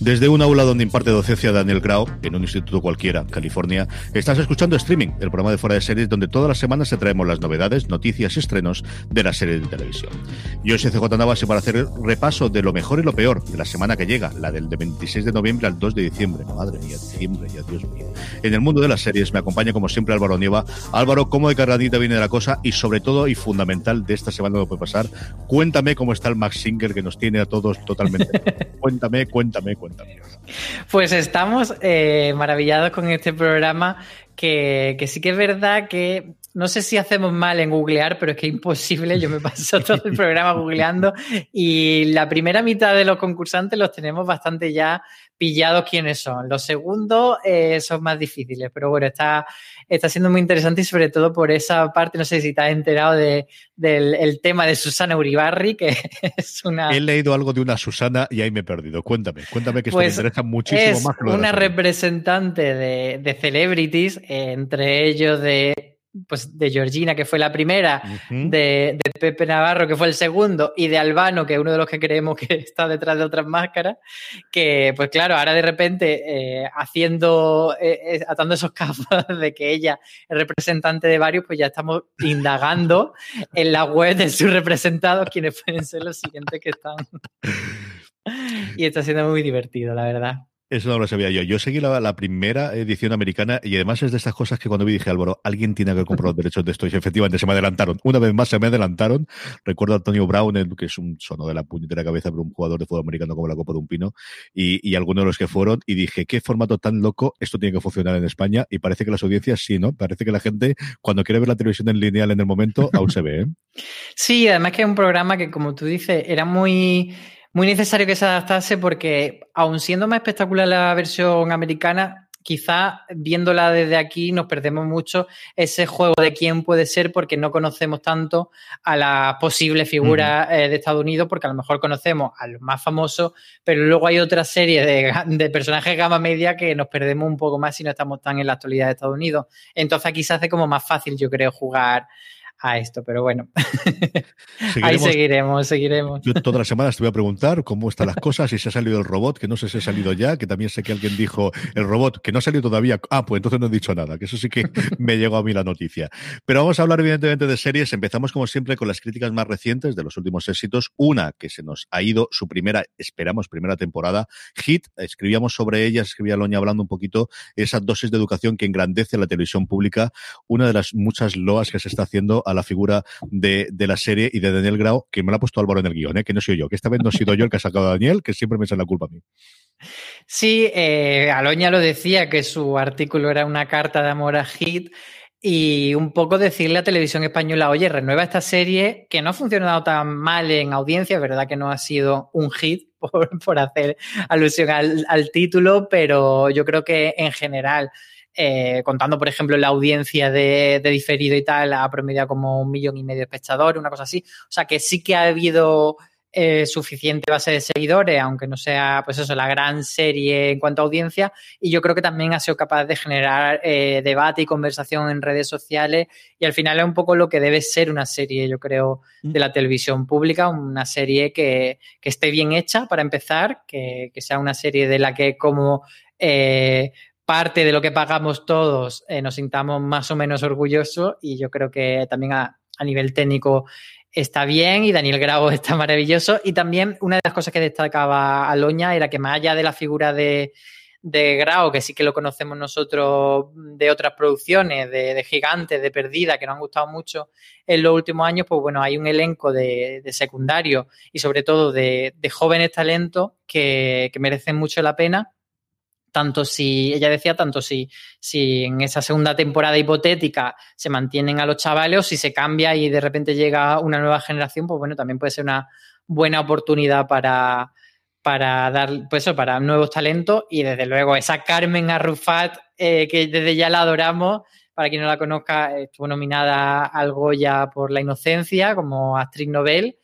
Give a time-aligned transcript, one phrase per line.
[0.00, 4.76] Desde un aula donde imparte docencia Daniel Grau, en un instituto cualquiera, California, estás escuchando
[4.76, 7.88] Streaming, el programa de fuera de series donde todas las semanas te traemos las novedades,
[7.88, 10.12] noticias y estrenos de la serie de televisión.
[10.62, 13.56] Yo soy CJ Navas y para hacer repaso de lo mejor y lo peor de
[13.56, 16.44] la semana que llega, la del de 26 de noviembre al 2 de diciembre.
[16.44, 18.12] Madre mía, diciembre ya, Dios mío.
[18.42, 20.66] En el mundo de las series me acompaña como siempre Álvaro Nieva.
[20.92, 22.60] Álvaro, ¿cómo de cargadita viene la cosa?
[22.62, 25.06] Y sobre todo y fundamental de esta semana no puede pasar,
[25.46, 28.28] cuéntame cómo está el Max Singer que nos tiene a todos totalmente.
[28.78, 29.85] cuéntame, cuéntame, cuéntame.
[30.90, 33.96] Pues estamos eh, maravillados con este programa
[34.34, 38.32] que, que, sí que es verdad que no sé si hacemos mal en googlear, pero
[38.32, 39.20] es que es imposible.
[39.20, 41.12] Yo me paso todo el programa googleando
[41.52, 45.02] y la primera mitad de los concursantes los tenemos bastante ya
[45.38, 46.48] pillados quiénes son.
[46.48, 49.46] Los segundos eh, son más difíciles, pero bueno, está,
[49.88, 52.70] está siendo muy interesante y sobre todo por esa parte, no sé si te has
[52.70, 55.96] enterado de, del el tema de Susana Uribarri, que
[56.36, 56.90] es una...
[56.90, 59.02] He leído algo de una Susana y ahí me he perdido.
[59.02, 61.16] Cuéntame, cuéntame que esto me Pues interesa muchísimo es más.
[61.16, 65.95] que lo una representante de, de celebrities, eh, entre ellos de
[66.28, 70.72] pues de Georgina, que fue la primera, de, de Pepe Navarro, que fue el segundo,
[70.76, 73.46] y de Albano, que es uno de los que creemos que está detrás de otras
[73.46, 73.96] máscaras,
[74.50, 79.06] que pues claro, ahora de repente eh, haciendo, eh, eh, atando esos cabos
[79.40, 83.14] de que ella es representante de varios, pues ya estamos indagando
[83.54, 86.96] en la web de sus representados quiénes pueden ser los siguientes que están.
[88.76, 90.36] y está siendo muy divertido, la verdad.
[90.68, 91.42] Eso no lo sabía yo.
[91.42, 94.84] Yo seguí la, la primera edición americana y además es de estas cosas que cuando
[94.84, 97.52] vi dije, Álvaro, alguien tiene que comprado los derechos de esto y efectivamente se me
[97.52, 98.00] adelantaron.
[98.02, 99.28] Una vez más se me adelantaron.
[99.64, 102.50] Recuerdo a Antonio Brown, el- que es un sono de la puñetera cabeza, pero un
[102.52, 104.12] jugador de fútbol americano como la Copa de un Pino
[104.52, 107.72] y, y algunos de los que fueron y dije, qué formato tan loco, esto tiene
[107.74, 109.92] que funcionar en España y parece que las audiencias sí, ¿no?
[109.92, 113.10] Parece que la gente cuando quiere ver la televisión en lineal en el momento aún
[113.12, 113.46] se ve, ¿eh?
[114.16, 117.14] Sí, además que es un programa que, como tú dices, era muy,
[117.56, 123.72] muy necesario que se adaptase porque, aun siendo más espectacular la versión americana, quizá viéndola
[123.72, 128.50] desde aquí nos perdemos mucho ese juego de quién puede ser porque no conocemos tanto
[128.82, 132.60] a las posibles figuras eh, de Estados Unidos porque a lo mejor conocemos a los
[132.60, 133.32] más famosos,
[133.64, 137.58] pero luego hay otra serie de, de personajes gama media que nos perdemos un poco
[137.58, 139.46] más si no estamos tan en la actualidad de Estados Unidos.
[139.74, 142.06] Entonces aquí se hace como más fácil, yo creo, jugar
[142.60, 146.20] a esto, pero bueno, ahí Seguiremos- seguiremos, seguiremos.
[146.22, 148.72] Yo todas las semanas te voy a preguntar cómo están las cosas, si se ha
[148.72, 151.16] salido el robot, que no sé si ha salido ya, que también sé que alguien
[151.16, 153.00] dijo el robot, que no ha salido todavía.
[153.10, 154.64] Ah, pues entonces no he dicho nada, que eso sí que
[154.98, 156.08] me llegó a mí la noticia.
[156.44, 157.92] Pero vamos a hablar evidentemente de series.
[157.92, 160.92] Empezamos como siempre con las críticas más recientes de los últimos éxitos.
[160.96, 164.28] Una que se nos ha ido su primera, esperamos, primera temporada.
[164.54, 169.18] Hit, escribíamos sobre ella, escribía Loña hablando un poquito esa dosis de educación que engrandece
[169.18, 170.10] la televisión pública.
[170.46, 173.96] Una de las muchas loas que se está haciendo a la figura de, de la
[173.96, 176.24] serie y de Daniel Grau, que me la ha puesto Álvaro en el guion, ¿eh?
[176.24, 177.88] que no soy yo, que esta vez no he sido yo el que ha sacado
[177.88, 179.20] a Daniel, que siempre me echa la culpa a mí.
[180.26, 184.92] Sí, eh, Aloña lo decía que su artículo era una carta de amor a Hit
[185.40, 189.82] y un poco decirle a Televisión Española, oye, renueva esta serie que no ha funcionado
[189.84, 193.96] tan mal en audiencia, verdad que no ha sido un hit por, por hacer
[194.28, 197.90] alusión al, al título, pero yo creo que en general,
[198.36, 202.70] eh, contando por ejemplo la audiencia de, de diferido y tal, ha promediado como un
[202.70, 204.24] millón y medio de espectadores, una cosa así.
[204.42, 205.96] O sea que sí que ha habido
[206.38, 210.82] eh, suficiente base de seguidores, aunque no sea, pues eso, la gran serie en cuanto
[210.82, 211.32] a audiencia.
[211.58, 215.22] Y yo creo que también ha sido capaz de generar eh, debate y conversación en
[215.22, 216.08] redes sociales.
[216.38, 219.32] Y al final es un poco lo que debe ser una serie, yo creo, mm.
[219.32, 224.20] de la televisión pública, una serie que, que esté bien hecha para empezar, que, que,
[224.20, 225.84] sea una serie de la que como
[226.18, 226.92] eh,
[227.26, 231.50] parte de lo que pagamos todos eh, nos sintamos más o menos orgullosos y yo
[231.50, 233.64] creo que también a, nivel técnico
[234.12, 236.40] está bien y Daniel Grau está maravilloso.
[236.44, 239.72] Y también una de las cosas que destacaba Aloña era que más allá de la
[239.72, 240.52] figura de,
[241.02, 246.38] de Grau, que sí que lo conocemos nosotros de otras producciones, de, Gigantes, de Perdida,
[246.38, 247.30] que nos han gustado mucho
[247.66, 251.72] en los últimos años, pues bueno, hay un elenco de, de secundario y sobre todo
[251.72, 255.32] de, de jóvenes talentos que, que merecen mucho la pena
[256.12, 261.46] tanto si, ella decía, tanto si, si en esa segunda temporada hipotética se mantienen a
[261.46, 264.96] los chavales o si se cambia y de repente llega una nueva generación, pues bueno,
[264.96, 265.68] también puede ser una
[266.06, 267.72] buena oportunidad para,
[268.22, 273.26] para dar, pues eso, para nuevos talentos y desde luego esa Carmen Arrufat, eh, que
[273.26, 274.42] desde ya la adoramos,
[274.74, 279.98] para quien no la conozca, estuvo nominada al Goya por La Inocencia como actriz Nobel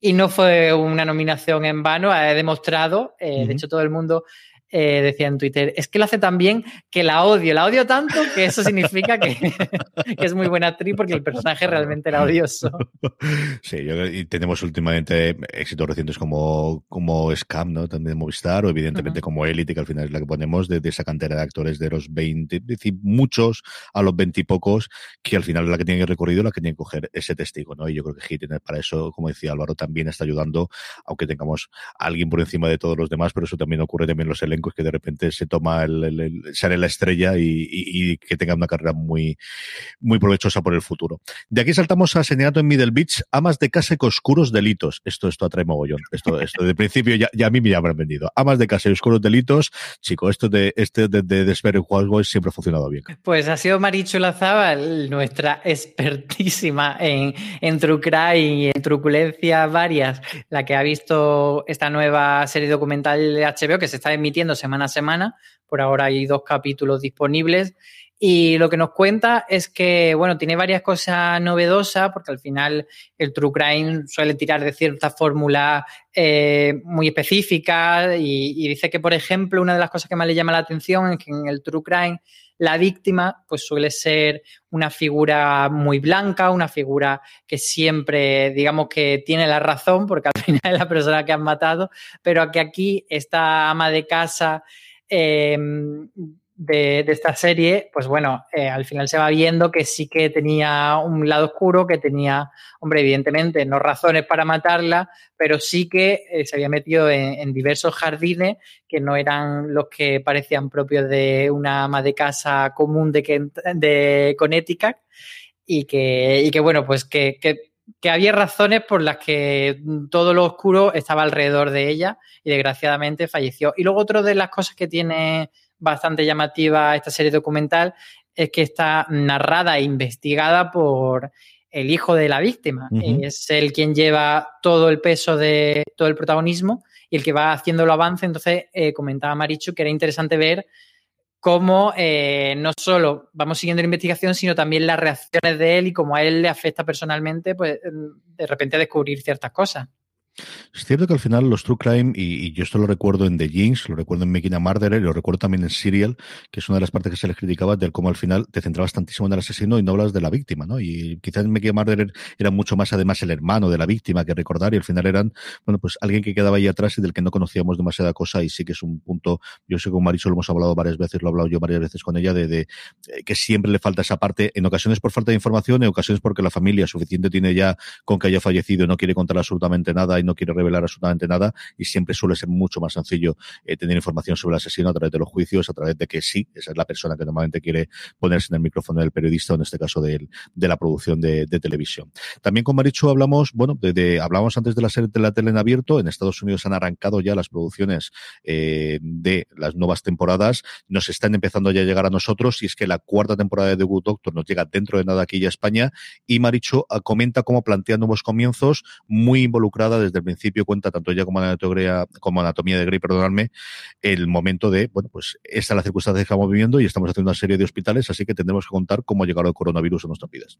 [0.00, 3.46] y no fue una nominación en vano, ha demostrado, eh, uh -huh.
[3.46, 4.24] de hecho todo el mundo
[4.70, 7.86] eh, decía en Twitter, es que lo hace tan bien que la odio, la odio
[7.86, 9.36] tanto que eso significa que,
[10.16, 12.70] que es muy buena actriz porque el personaje realmente era odioso.
[13.62, 17.88] Sí, yo, y tenemos últimamente éxitos recientes como, como Scam, ¿no?
[17.88, 19.24] También de Movistar, o evidentemente uh -huh.
[19.24, 21.78] como Elite, que al final es la que ponemos de, de, esa cantera de actores
[21.78, 23.62] de los 20, es decir, muchos
[23.92, 24.88] a los 20 y pocos,
[25.22, 27.34] que al final es la que tienen el recorrido, la que tienen que coger ese
[27.34, 27.88] testigo, ¿no?
[27.88, 30.68] Y yo creo que Hit para eso, como decía Álvaro, también está ayudando,
[31.04, 31.68] aunque tengamos
[31.98, 34.42] a alguien por encima de todos los demás, pero eso también ocurre también en los
[34.42, 38.54] elencos que de repente se toma el, sale la estrella y, y, y, que tenga
[38.54, 39.38] una carrera muy,
[40.00, 41.20] muy provechosa por el futuro.
[41.48, 45.00] De aquí saltamos a Señalato en Middle Beach, amas de casa con oscuros delitos.
[45.04, 46.00] Esto, esto atrae mogollón.
[46.12, 48.30] Esto, esto de principio ya, ya a mí me habrán vendido.
[48.34, 49.70] Amas de casa y oscuros delitos.
[50.00, 51.80] Chico, esto de, este de, de, de Despair
[52.24, 53.04] siempre ha funcionado bien.
[53.22, 60.20] Pues ha sido Marichu Lazábal, nuestra expertísima en, en True Crime y en truculencias varias,
[60.48, 64.86] la que ha visto esta nueva serie documental de HBO que se está emitiendo semana
[64.86, 65.34] a semana.
[65.66, 67.74] Por ahora hay dos capítulos disponibles.
[68.22, 72.86] Y lo que nos cuenta es que, bueno, tiene varias cosas novedosas, porque al final
[73.16, 79.00] el True Crime suele tirar de cierta fórmula eh, muy específica y, y, dice que,
[79.00, 81.48] por ejemplo, una de las cosas que más le llama la atención es que en
[81.48, 82.20] el True Crime
[82.60, 89.22] la víctima pues suele ser una figura muy blanca, una figura que siempre, digamos que
[89.24, 91.90] tiene la razón, porque al final es la persona que han matado,
[92.22, 94.62] pero que aquí esta ama de casa
[95.08, 95.58] eh,
[96.62, 100.98] de, esta serie, pues bueno, eh, al final se va viendo que sí que tenía
[100.98, 105.08] un lado oscuro, que tenía, hombre, evidentemente, no razones para matarla,
[105.38, 110.20] pero sí que eh, se había metido en, diversos jardines que no eran los que
[110.20, 114.96] parecían propios de una ama de casa común de, de Connecticut
[115.64, 117.70] y que, y que bueno, pues que, que
[118.00, 123.26] que había razones por las que todo lo oscuro estaba alrededor de ella y desgraciadamente
[123.26, 123.74] falleció.
[123.76, 127.94] Y luego otra de las cosas que tiene bastante llamativa esta serie documental
[128.34, 131.32] es que está narrada e investigada por
[131.70, 132.88] el hijo de la víctima.
[132.90, 133.26] Uh -huh.
[133.26, 137.52] Es el quien lleva todo el peso de todo el protagonismo y el que va
[137.52, 138.26] haciendo el avance.
[138.26, 140.66] Entonces, eh, comentaba Marichu que era interesante ver
[141.40, 145.92] cómo eh, no solo vamos siguiendo la investigación, sino también las reacciones de él y
[145.92, 149.88] cómo a él le afecta personalmente, pues de repente descubrir ciertas cosas.
[150.74, 153.38] Es cierto que al final los True Crime, y, y, yo esto lo recuerdo en
[153.38, 156.16] The Jinx, lo recuerdo en Making a Murderer, y lo recuerdo también en Serial,
[156.50, 158.60] que es una de las partes que se les criticaba del cómo al final te
[158.60, 160.78] centrabas tantísimo en el asesino y no hablas de la víctima, ¿no?
[160.80, 164.24] Y quizás en Making a Murderer era mucho más además el hermano de la víctima
[164.24, 165.32] que recordar, y al final eran,
[165.66, 168.48] bueno, pues alguien que quedaba ahí atrás y del que no conocíamos demasiada cosa, y
[168.48, 171.22] sí que es un punto, yo sé que con Marisol lo hemos hablado varias veces,
[171.22, 172.66] lo he hablado yo varias veces con ella, de, de
[173.24, 176.42] que siempre le falta esa parte, en ocasiones por falta de información, en ocasiones porque
[176.42, 180.22] la familia suficiente tiene ya con que haya fallecido, no quiere contar absolutamente nada y
[180.22, 184.36] no quiere revelar absolutamente nada y siempre suele ser mucho más sencillo eh, tener información
[184.36, 186.76] sobre el asesino a través de los juicios, a través de que sí, esa es
[186.76, 190.00] la persona que normalmente quiere ponerse en el micrófono del periodista o en este caso
[190.00, 192.10] de, la producción de, televisión.
[192.40, 195.50] También con Marichu hablamos, bueno, de, de, hablamos antes de la serie de la tele
[195.50, 198.12] en abierto, en Estados Unidos han arrancado ya las producciones
[198.44, 202.74] eh, de las nuevas temporadas, nos están empezando ya a llegar a nosotros y es
[202.74, 205.48] que la cuarta temporada de The Good Doctor nos llega dentro de nada aquí a
[205.48, 205.92] España.
[206.26, 211.10] Y Marichu ah, comenta cómo plantea nuevos comienzos, muy involucrada desde el principio, cuenta tanto
[211.10, 213.50] ella como anatomía, anatomía de Grey, perdonadme,
[214.02, 217.30] el momento de, bueno, pues esta es la circunstancia que estamos viviendo y estamos haciendo
[217.30, 220.08] una serie de hospitales, así que tendremos que contar cómo ha llegado el coronavirus a
[220.08, 220.58] nuestras vidas.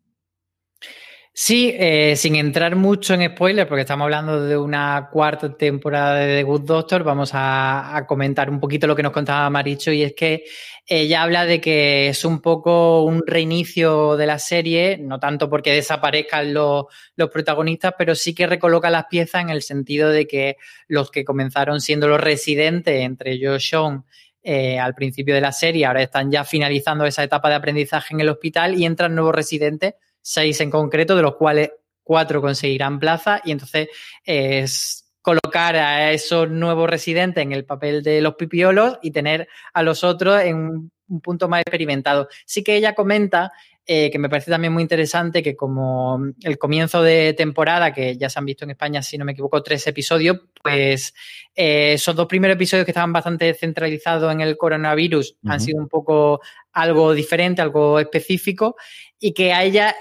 [1.32, 6.36] Sí, eh, sin entrar mucho en spoilers, porque estamos hablando de una cuarta temporada de
[6.36, 10.12] The Good Doctor, vamos a, comentar un poquito lo que nos contaba Maricho, y es
[10.14, 10.44] que
[10.86, 15.72] ella habla de que es un poco un reinicio de la serie, no tanto porque
[15.72, 20.56] desaparezcan los, los protagonistas, pero sí que recoloca las piezas en el sentido de que
[20.88, 24.04] los que comenzaron siendo los residentes, entre ellos Sean,
[24.42, 28.20] eh, al principio de la serie, ahora están ya finalizando esa etapa de aprendizaje en
[28.20, 31.70] el hospital y entran nuevos residentes seis en concreto, de los cuales
[32.02, 33.88] cuatro conseguirán plaza y entonces
[34.24, 39.82] es colocar a esos nuevos residentes en el papel de los pipiolos y tener a
[39.82, 42.28] los otros en un punto más experimentado.
[42.46, 43.52] Sí que ella comenta
[43.86, 48.30] eh, que me parece también muy interesante que como el comienzo de temporada, que ya
[48.30, 51.12] se han visto en España, si no me equivoco, tres episodios, pues
[51.56, 55.88] eh, esos dos primeros episodios que estaban bastante centralizados en el coronavirus han sido un
[55.88, 56.40] poco
[56.72, 58.76] algo diferente, algo específico,
[59.18, 59.96] y que a ella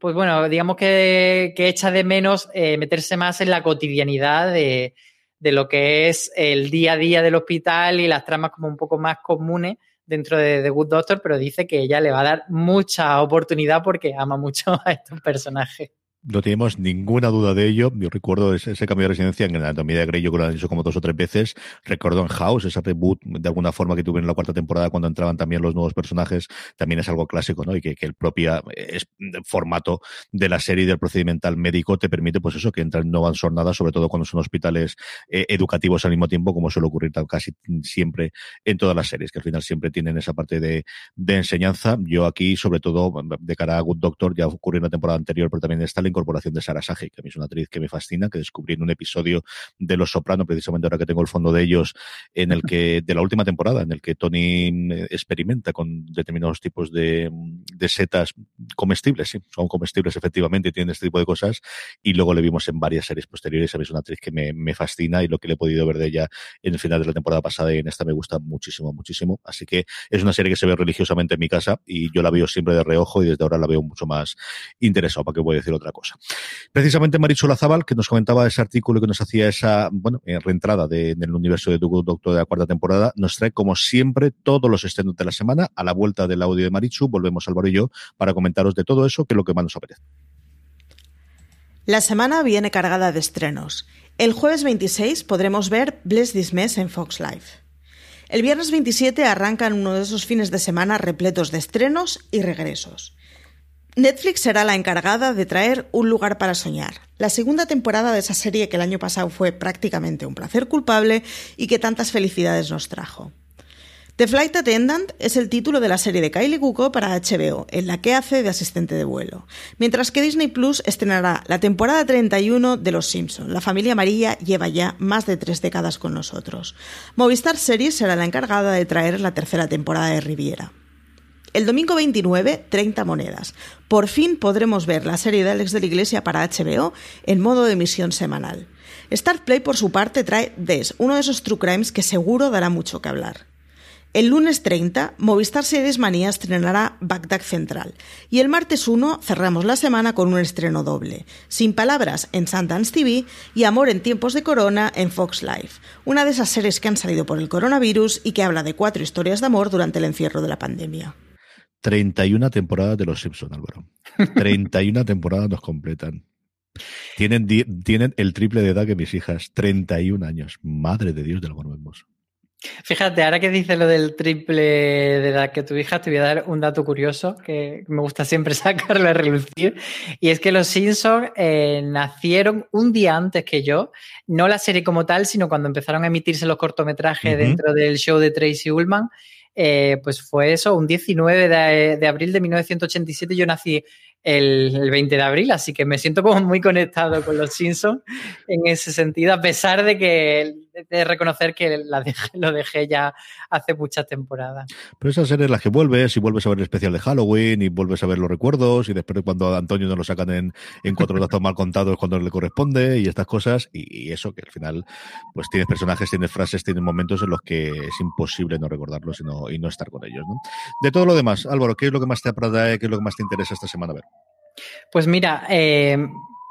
[0.00, 4.94] pues bueno, digamos que, echa de menos eh, meterse más en la cotidianidad de,
[5.40, 8.98] lo que es el día a día del hospital y las tramas como un poco
[8.98, 12.44] más comunes dentro de The Good Doctor, pero dice que ella le va a dar
[12.48, 15.90] mucha oportunidad porque ama mucho a estos personajes.
[16.24, 17.90] No tenemos ninguna duda de ello.
[17.96, 20.48] Yo recuerdo ese, cambio de residencia en la Anatomía de Grey, yo creo que lo
[20.50, 21.56] han dicho como dos o tres veces.
[21.84, 25.08] Recuerdo en House, ese reboot de alguna forma que tuve en la cuarta temporada cuando
[25.08, 27.74] entraban también los nuevos personajes, también es algo clásico, ¿no?
[27.74, 28.62] Y que, el propio
[29.44, 30.00] formato
[30.30, 33.74] de la serie del procedimental médico te permite, pues eso, que entran no van nada,
[33.74, 34.96] sobre todo cuando son hospitales
[35.28, 37.52] eh, educativos al mismo tiempo, como suele ocurrir casi
[37.82, 38.32] siempre
[38.64, 40.84] en todas las series, que al final siempre tienen esa parte de,
[41.26, 41.98] enseñanza.
[42.00, 45.50] Yo aquí, sobre todo, de cara a Good Doctor, ya ocurrió en la temporada anterior,
[45.50, 47.88] pero también está incorporación de Sara Sagi, que a mí es una actriz que me
[47.88, 49.42] fascina, que descubrí en un episodio
[49.78, 51.94] de Los Soprano, precisamente ahora que tengo el fondo de ellos,
[52.34, 56.60] en el que, de la última temporada, en el que Tony eh, experimenta con determinados
[56.60, 58.32] tipos de, de setas
[58.76, 61.60] comestibles, sí, son comestibles efectivamente y tienen este tipo de cosas,
[62.02, 64.52] y luego le vimos en varias series posteriores, a mí es una actriz que me,
[64.52, 66.28] me fascina y lo que le he podido ver de ella
[66.62, 69.66] en el final de la temporada pasada y en esta me gusta muchísimo, muchísimo, así
[69.66, 72.46] que es una serie que se ve religiosamente en mi casa y yo la veo
[72.46, 74.36] siempre de reojo y desde ahora la veo mucho más
[74.80, 76.01] interesado, para que voy a decir otra cosa.
[76.72, 80.88] Precisamente Marichu Lazabal, que nos comentaba ese artículo que nos hacía esa bueno, eh, reentrada
[80.88, 84.70] de, en el universo de Doctor de la cuarta temporada, nos trae como siempre todos
[84.70, 85.68] los estrenos de la semana.
[85.74, 89.06] A la vuelta del audio de Marichu, volvemos Álvaro y yo para comentaros de todo
[89.06, 90.02] eso, que es lo que más nos apetece.
[91.84, 93.88] La semana viene cargada de estrenos.
[94.16, 97.62] El jueves 26 podremos ver Bless This Mess en Fox Life.
[98.28, 103.16] El viernes 27 arrancan uno de esos fines de semana repletos de estrenos y regresos.
[103.94, 108.32] Netflix será la encargada de traer Un lugar para soñar, la segunda temporada de esa
[108.32, 111.22] serie que el año pasado fue prácticamente un placer culpable
[111.58, 113.32] y que tantas felicidades nos trajo.
[114.16, 117.86] The Flight Attendant es el título de la serie de Kylie Cuoco para HBO, en
[117.86, 119.46] la que hace de asistente de vuelo,
[119.76, 123.52] mientras que Disney Plus estrenará la temporada 31 de Los Simpson.
[123.52, 126.74] La familia amarilla lleva ya más de tres décadas con nosotros.
[127.14, 130.72] Movistar Series será la encargada de traer la tercera temporada de Riviera.
[131.52, 133.54] El domingo 29, 30 monedas.
[133.86, 136.94] Por fin podremos ver la serie de Alex de la Iglesia para HBO
[137.24, 138.66] en modo de emisión semanal.
[139.12, 142.70] Start Play, por su parte, trae Des, uno de esos true crimes que seguro dará
[142.70, 143.46] mucho que hablar.
[144.14, 147.94] El lunes 30, Movistar Series Manía estrenará Bagdad Central.
[148.30, 151.26] Y el martes 1 cerramos la semana con un estreno doble.
[151.48, 155.80] Sin palabras en Sundance TV y Amor en tiempos de corona en Fox Life.
[156.06, 159.02] Una de esas series que han salido por el coronavirus y que habla de cuatro
[159.02, 161.14] historias de amor durante el encierro de la pandemia.
[161.82, 163.84] 31 temporadas de Los Simpson, Álvaro.
[164.34, 166.24] 31 temporadas nos completan.
[167.16, 167.46] Tienen,
[167.84, 170.58] tienen el triple de edad que mis hijas, 31 años.
[170.62, 172.06] Madre de Dios del amor hermoso.
[172.84, 176.22] Fíjate, ahora que dices lo del triple de edad que tu hija, te voy a
[176.22, 179.76] dar un dato curioso que me gusta siempre sacarlo a relucir.
[180.20, 183.90] Y es que los Simpsons eh, nacieron un día antes que yo.
[184.26, 188.18] No la serie como tal, sino cuando empezaron a emitirse los cortometrajes dentro del show
[188.18, 189.08] de Tracy Ullman.
[189.54, 193.84] Eh, pues fue eso, un 19 de, de, abril de 1987 yo nací
[194.22, 198.00] el, 20 de abril, así que me siento como muy conectado con los Simpsons
[198.48, 200.54] en ese sentido, a pesar de que
[200.88, 202.02] de reconocer que la
[202.34, 203.14] lo dejé ya
[203.50, 204.66] hace muchas temporadas.
[204.98, 207.68] Pero esas series las que vuelves y vuelves a ver el especial de Halloween y
[207.68, 210.94] vuelves a ver los recuerdos y después cuando a Antonio nos lo sacan en, en
[210.94, 214.84] cuatro datos mal contados cuando le corresponde y estas cosas y, eso que al final
[215.34, 219.24] pues tienes personajes, tienes frases, tienes momentos en los que es imposible no recordarlos y
[219.24, 220.24] no, y no estar con ellos.
[220.26, 220.36] ¿no?
[220.82, 222.98] De todo lo demás, Álvaro, ¿qué es lo que más te atrae, qué es lo
[222.98, 224.04] que más te interesa esta semana ver?
[224.90, 225.96] Pues mira, eh,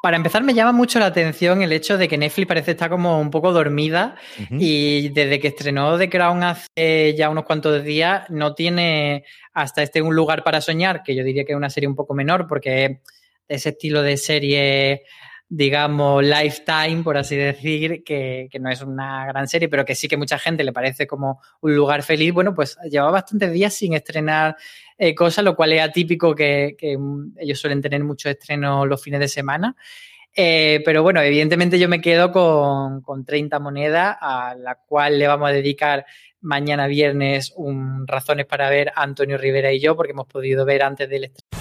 [0.02, 3.22] para empezar, me llama mucho la atención el hecho de que Netflix parece estar como
[3.22, 4.16] un poco dormida
[4.50, 10.02] y desde que estrenó The Crown hace ya unos cuantos días no tiene hasta este
[10.02, 13.02] un lugar para soñar, que yo diría que es una serie un poco menor porque
[13.48, 15.04] ese estilo de serie
[15.54, 20.16] digamos, lifetime, por así decir, que, no es una gran serie, pero que sí que
[20.16, 24.56] mucha gente le parece como un lugar feliz, bueno, pues lleva bastantes días sin estrenar
[24.98, 26.78] eh, cosas, lo cual es atípico que,
[27.38, 29.76] ellos suelen tener muchos estrenos los fines de semana.
[30.34, 35.28] Eh, pero bueno, evidentemente yo me quedo con, con 30 monedas, a la cual le
[35.28, 36.06] vamos a dedicar
[36.40, 40.84] mañana viernes un Razones para ver a Antonio Rivera y yo, porque hemos podido ver
[40.84, 41.61] antes del estreno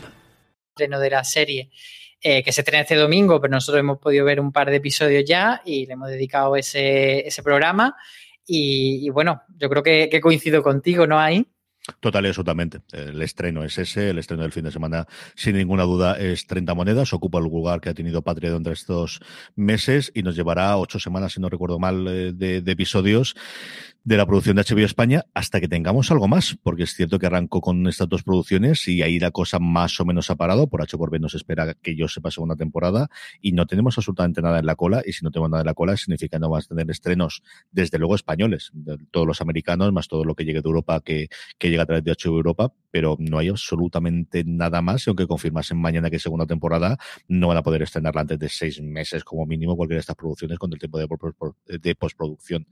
[0.81, 1.69] estreno de la serie
[2.21, 5.23] eh, que se estrena este domingo, pero nosotros hemos podido ver un par de episodios
[5.25, 7.95] ya y le hemos dedicado ese, ese programa.
[8.45, 11.19] Y, bueno, yo creo que, que, coincido contigo, ¿no?
[11.19, 11.47] Ahí.
[11.99, 12.81] Total y absolutamente.
[12.91, 16.73] El estreno es ese, el estreno del fin de semana, sin ninguna duda, es 30
[16.73, 17.13] monedas.
[17.13, 19.21] Ocupa el lugar que ha tenido Patria entre estos
[19.55, 23.35] meses y nos llevará ocho semanas, si no recuerdo mal, eh, de, de episodios
[24.03, 27.27] de la producción de HBO España hasta que tengamos algo más, porque es cierto que
[27.27, 30.67] arrancó con estas dos producciones y ahí la cosa más o menos ha parado.
[30.67, 33.09] Por H por B nos espera que yo sepa segunda temporada
[33.41, 35.03] y no tenemos absolutamente nada en la cola.
[35.05, 37.43] Y si no tenemos nada en la cola, significa que no vamos a tener estrenos,
[37.71, 38.71] desde luego españoles,
[39.11, 41.27] todos los americanos, más todo lo que llegue de Europa que,
[41.59, 45.07] que llega a través de HBO Europa, pero no hay absolutamente nada más.
[45.07, 48.81] Y aunque confirmasen mañana que segunda temporada, no van a poder estrenarla antes de seis
[48.81, 51.07] meses como mínimo cualquiera de estas producciones con el tiempo de,
[51.79, 52.67] de postproducción.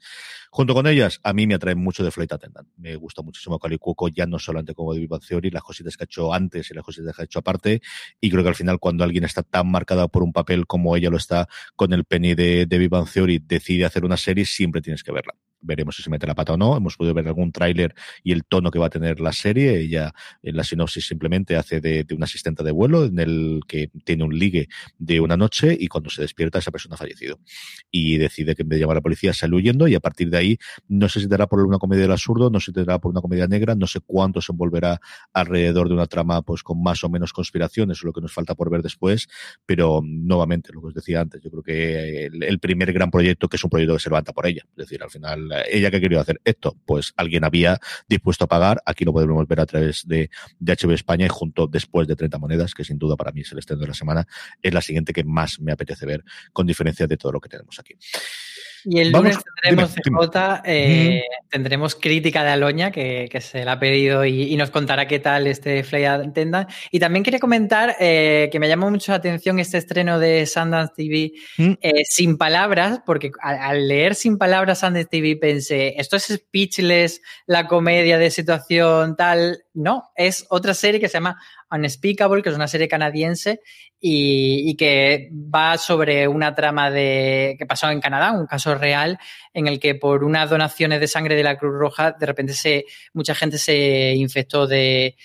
[0.52, 2.68] Junto con ellas, a mí me atrae mucho de Flight Attendant.
[2.78, 6.04] Me gusta muchísimo Cali Cuoco, ya no solamente como de Viva Theory, las cositas que
[6.04, 7.82] ha hecho antes y las cositas que ha hecho aparte.
[8.20, 11.10] Y creo que al final, cuando alguien está tan marcada por un papel como ella
[11.10, 15.04] lo está con el penny de, de Viva Theory, decide hacer una serie, siempre tienes
[15.04, 16.78] que verla veremos si se mete la pata o no.
[16.78, 19.80] Hemos podido ver algún tráiler y el tono que va a tener la serie.
[19.80, 20.14] Ella
[20.44, 24.24] en la sinopsis simplemente hace de, de, una asistente de vuelo en el que tiene
[24.24, 27.40] un ligue de una noche y cuando se despierta esa persona ha fallecido.
[27.92, 30.30] Y decide que en vez de llamar a la policía sale huyendo y a partir
[30.30, 33.00] de ahí no sé si dará por una comedia del absurdo, no sé si dará
[33.00, 35.00] por una comedia negra, no sé cuánto se envolverá
[35.34, 38.56] alrededor de una trama pues con más o menos conspiraciones, es lo que nos falta
[38.56, 39.28] por ver después,
[39.66, 43.48] pero nuevamente, lo que os decía antes, yo creo que el, el primer gran proyecto
[43.48, 46.02] que es un proyecto que se levanta por ella, es decir, al final ella que
[46.02, 50.08] quería hacer esto, pues alguien había dispuesto a pagar, aquí lo podemos ver a través
[50.08, 53.42] de, de HB España y junto después de 30 monedas, que sin duda para mí
[53.42, 54.28] es el estreno de la semana,
[54.62, 57.80] es la siguiente que más me apetece ver, con diferencia de todo lo que tenemos
[57.80, 57.96] aquí.
[58.86, 63.80] Y el lunes tendremos CJ, eh, tendremos crítica de Aloña, que, que, se la ha
[63.80, 66.70] pedido y, y, nos contará qué tal este Fly Attendant.
[66.92, 70.94] Y también quería comentar eh, que me llamó mucho la atención este estreno de Sundance
[70.96, 71.74] TV mm.
[71.82, 77.22] eh, sin palabras, porque al, al, leer sin palabras Sundance TV pensé, esto es speechless,
[77.48, 79.64] la comedia de situación tal.
[79.74, 81.38] No, es otra serie que se llama
[81.72, 83.62] Unspeakable, que es una serie canadiense
[84.00, 89.20] y, que va sobre una trama de que pasó en Canadá, un caso real
[89.54, 92.86] en el que por unas donaciones de sangre de la Cruz Roja de repente se
[93.14, 95.16] mucha gente se infectó de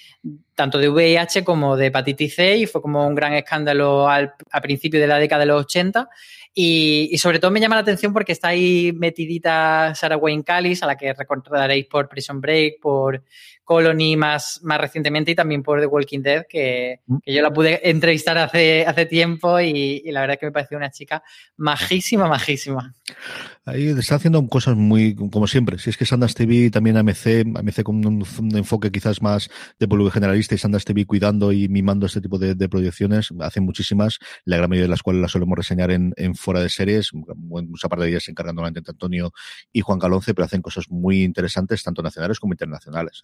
[0.54, 4.61] tanto de VIH como de hepatitis C y fue como un gran escándalo al, a
[4.61, 6.09] principios de la década de los 80
[6.57, 10.85] y, y, sobre todo me llama la atención porque está ahí metidita Sarah Wayne Callis,
[10.85, 13.24] a la que recordaréis por Prison Break, por
[13.64, 17.16] Colony más, más recientemente y también por The Walking Dead, que, mm.
[17.24, 20.53] que yo la pude entrevistar hace, hace tiempo y, y, la verdad es que me
[20.53, 21.22] pareció una chica
[21.57, 22.94] majísima, majísima.
[23.64, 25.79] Ahí está haciendo cosas muy, como siempre.
[25.79, 29.48] Si es que Sundance TV también AMC, AMC con un, un enfoque quizás más
[29.79, 33.64] de público generalista y Sundance TV cuidando y mimando este tipo de, de, proyecciones, hacen
[33.64, 37.11] muchísimas, la gran mayoría de las cuales las solemos reseñar en, en fuera de series,
[37.14, 39.33] mucha parte de ellas encargándola entre Antonio
[39.72, 43.22] y Juan Calonce, pero hacen cosas muy interesantes, tanto nacionales como internacionales.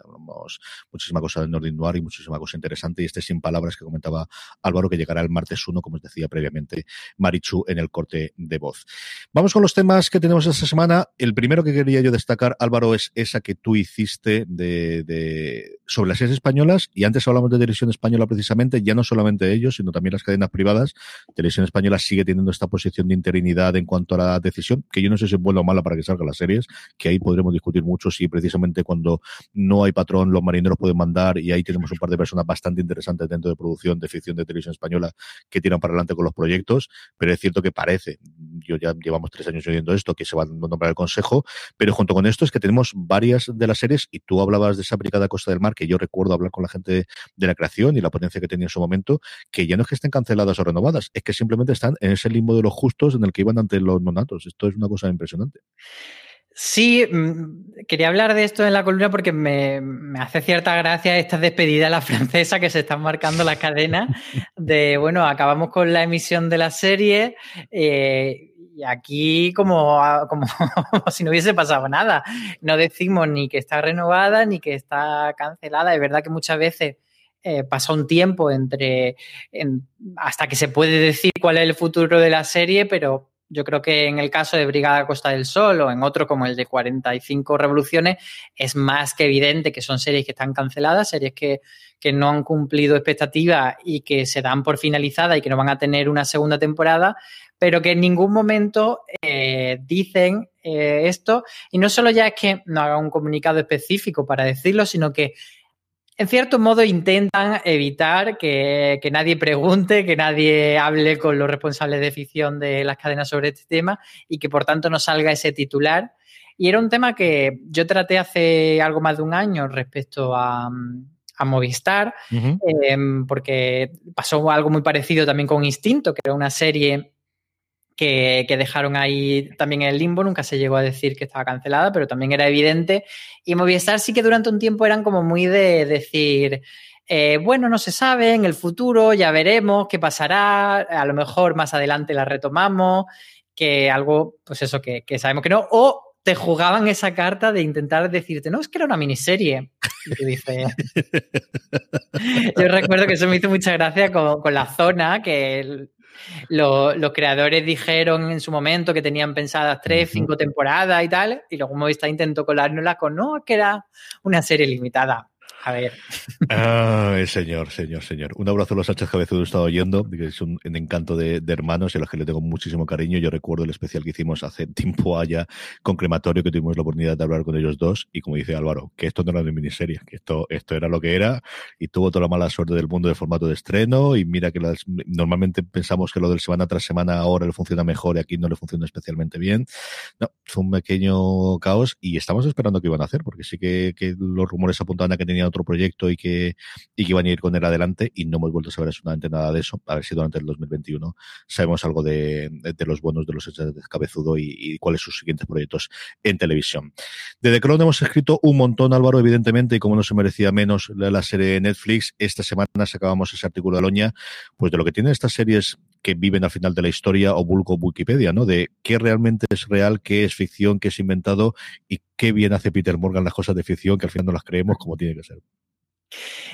[0.93, 4.29] Muchísima cosa del Nordin Noir y muchísima cosa interesante, y este sin palabras que comentaba
[4.63, 6.85] Álvaro, que llegará el martes 1, como os decía previamente,
[7.19, 8.85] Marichu en el corte de voz.
[9.33, 11.09] Vamos con los temas que tenemos esta semana.
[11.19, 16.09] El primero que quería yo destacar, Álvaro, es esa que tú hiciste de, de sobre
[16.09, 19.93] las series españolas, y antes hablamos de televisión española precisamente, ya no solamente ellos, sino
[19.93, 20.95] también las cadenas privadas.
[21.35, 25.11] Televisión española sigue teniendo esta posición de interinidad en cuanto a la decisión, que yo
[25.11, 26.67] no sé si es buena o mala para que salgan las series,
[26.97, 29.21] que ahí podremos discutir mucho si precisamente cuando
[29.53, 32.81] no hay patrón los marineros pueden mandar y ahí tenemos un par de personas bastante
[32.81, 35.13] interesantes dentro de producción de ficción de televisión española
[35.49, 38.19] que tiran para adelante con los proyectos, pero es cierto que parece,
[38.59, 41.45] yo ya llevamos tres años oyendo esto, porque se va a nombrar el consejo,
[41.77, 44.83] pero junto con esto es que tenemos varias de las series, y tú hablabas de
[44.83, 47.07] esa brigada Costa del Mar, que yo recuerdo hablar con la gente
[47.37, 49.89] de la creación y la potencia que tenía en su momento, que ya no es
[49.89, 53.15] que estén canceladas o renovadas, es que simplemente están en ese limbo de los justos
[53.15, 54.47] en el que iban ante los monatos.
[54.47, 55.61] Esto es una cosa impresionante.
[56.53, 59.81] Sí, mm, quería hablar de esto en la columna porque me,
[60.19, 64.09] hace cierta gracia esta despedida a la francesa que se están marcando las cadenas
[64.57, 67.37] de, bueno, acabamos con la emisión de la serie
[67.71, 70.47] eh, y aquí como, como
[71.11, 72.25] si no hubiese pasado nada.
[72.61, 75.95] No decimos ni que está renovada ni que está cancelada.
[75.95, 76.97] Es verdad que muchas veces
[77.43, 79.17] eh, pasa un tiempo entre
[80.17, 83.83] hasta que se puede decir cuál es el futuro de la serie, pero yo creo
[83.83, 86.67] que en el caso de Brigada Costa del Sol o en otro como el de
[86.67, 88.17] 45 Revoluciones
[88.55, 91.61] es más que evidente que son series que están canceladas, series que,
[92.15, 95.79] no han cumplido expectativas y que se dan por finalizadas y que no van a
[95.79, 97.17] tener una segunda temporada,
[97.59, 101.45] pero que en ningún momento eh, dicen eh, esto.
[101.71, 105.35] Y no solo ya es que no haga un comunicado específico para decirlo, sino que
[106.21, 112.11] en cierto modo intentan evitar que, nadie pregunte, que nadie hable con los responsables de
[112.11, 116.13] ficción de las cadenas sobre este tema y que por tanto no salga ese titular.
[116.59, 120.69] Y era un tema que yo traté hace algo más de un año respecto a,
[121.43, 127.15] Movistar, em, porque pasó algo muy parecido también con Instinto, que era una serie
[128.01, 131.93] que, dejaron ahí también en el limbo, nunca se llegó a decir que estaba cancelada,
[131.93, 133.05] pero también era evidente.
[133.45, 136.63] Y Movistar sí que durante un tiempo eran como muy de decir,
[137.07, 141.55] eh, bueno, no se sabe, en el futuro ya veremos qué pasará, a lo mejor
[141.57, 143.05] más adelante la retomamos,
[143.55, 148.11] que algo, pues eso, que, sabemos que no, o te jugaban esa carta de intentar
[148.11, 149.73] decirte, no, es que era una miniserie.
[150.07, 150.75] Y tú dices...
[152.57, 155.91] Yo recuerdo que eso me hizo mucha gracia con, con la zona, que
[156.49, 161.57] los creadores dijeron en su momento que tenían pensadas tres, cinco temporadas y tal, y
[161.57, 163.87] luego Movistar intentó colárnosla con, no, que era
[164.23, 165.30] una serie limitada.
[165.63, 165.93] A ver.
[166.49, 168.33] Ay, señor, señor, señor.
[168.37, 171.95] Un abrazo a los Sánchez Cabezudo, he estado oyendo, que es un, encanto de, hermanos
[171.95, 173.19] y a los que le tengo muchísimo cariño.
[173.19, 175.47] Yo recuerdo el especial que hicimos hace tiempo allá
[175.83, 178.93] con Crematorio, que tuvimos la oportunidad de hablar con ellos dos, y como dice Álvaro,
[178.97, 181.43] que esto no era de miniserie, que esto, esto era lo que era,
[181.79, 184.61] y tuvo toda la mala suerte del mundo de formato de estreno, y mira que
[184.61, 188.39] las, normalmente pensamos que lo del semana tras semana ahora le funciona mejor y aquí
[188.39, 189.67] no le funciona especialmente bien.
[190.19, 193.95] No, fue un pequeño caos y estamos esperando qué iban a hacer, porque sí que,
[193.95, 196.57] que los rumores apuntaban a que tenían otro proyecto y que,
[196.97, 199.29] y que iban a ir con él adelante y no hemos vuelto a saber absolutamente
[199.29, 199.81] nada de eso.
[199.87, 201.15] A ver si durante el 2021
[201.47, 205.19] sabemos algo de, de, los bonos de los hechos de Cabezudo y, y, cuáles sus
[205.19, 205.91] siguientes proyectos
[206.23, 206.93] en televisión.
[207.41, 210.91] De The Crown hemos escrito un montón, Álvaro, evidentemente, y como no se merecía menos
[210.97, 214.15] la, serie de Netflix, esta semana sacábamos ese artículo de Aloña,
[214.57, 217.45] pues de lo que tienen estas series que viven al final de la historia o
[217.45, 218.47] vulgo Wikipedia, ¿no?
[218.47, 221.55] De qué realmente es real, qué es ficción, qué es inventado
[221.89, 224.43] y qué bien hace Peter Morgan las cosas de ficción que al final no las
[224.43, 225.39] creemos como tiene que ser.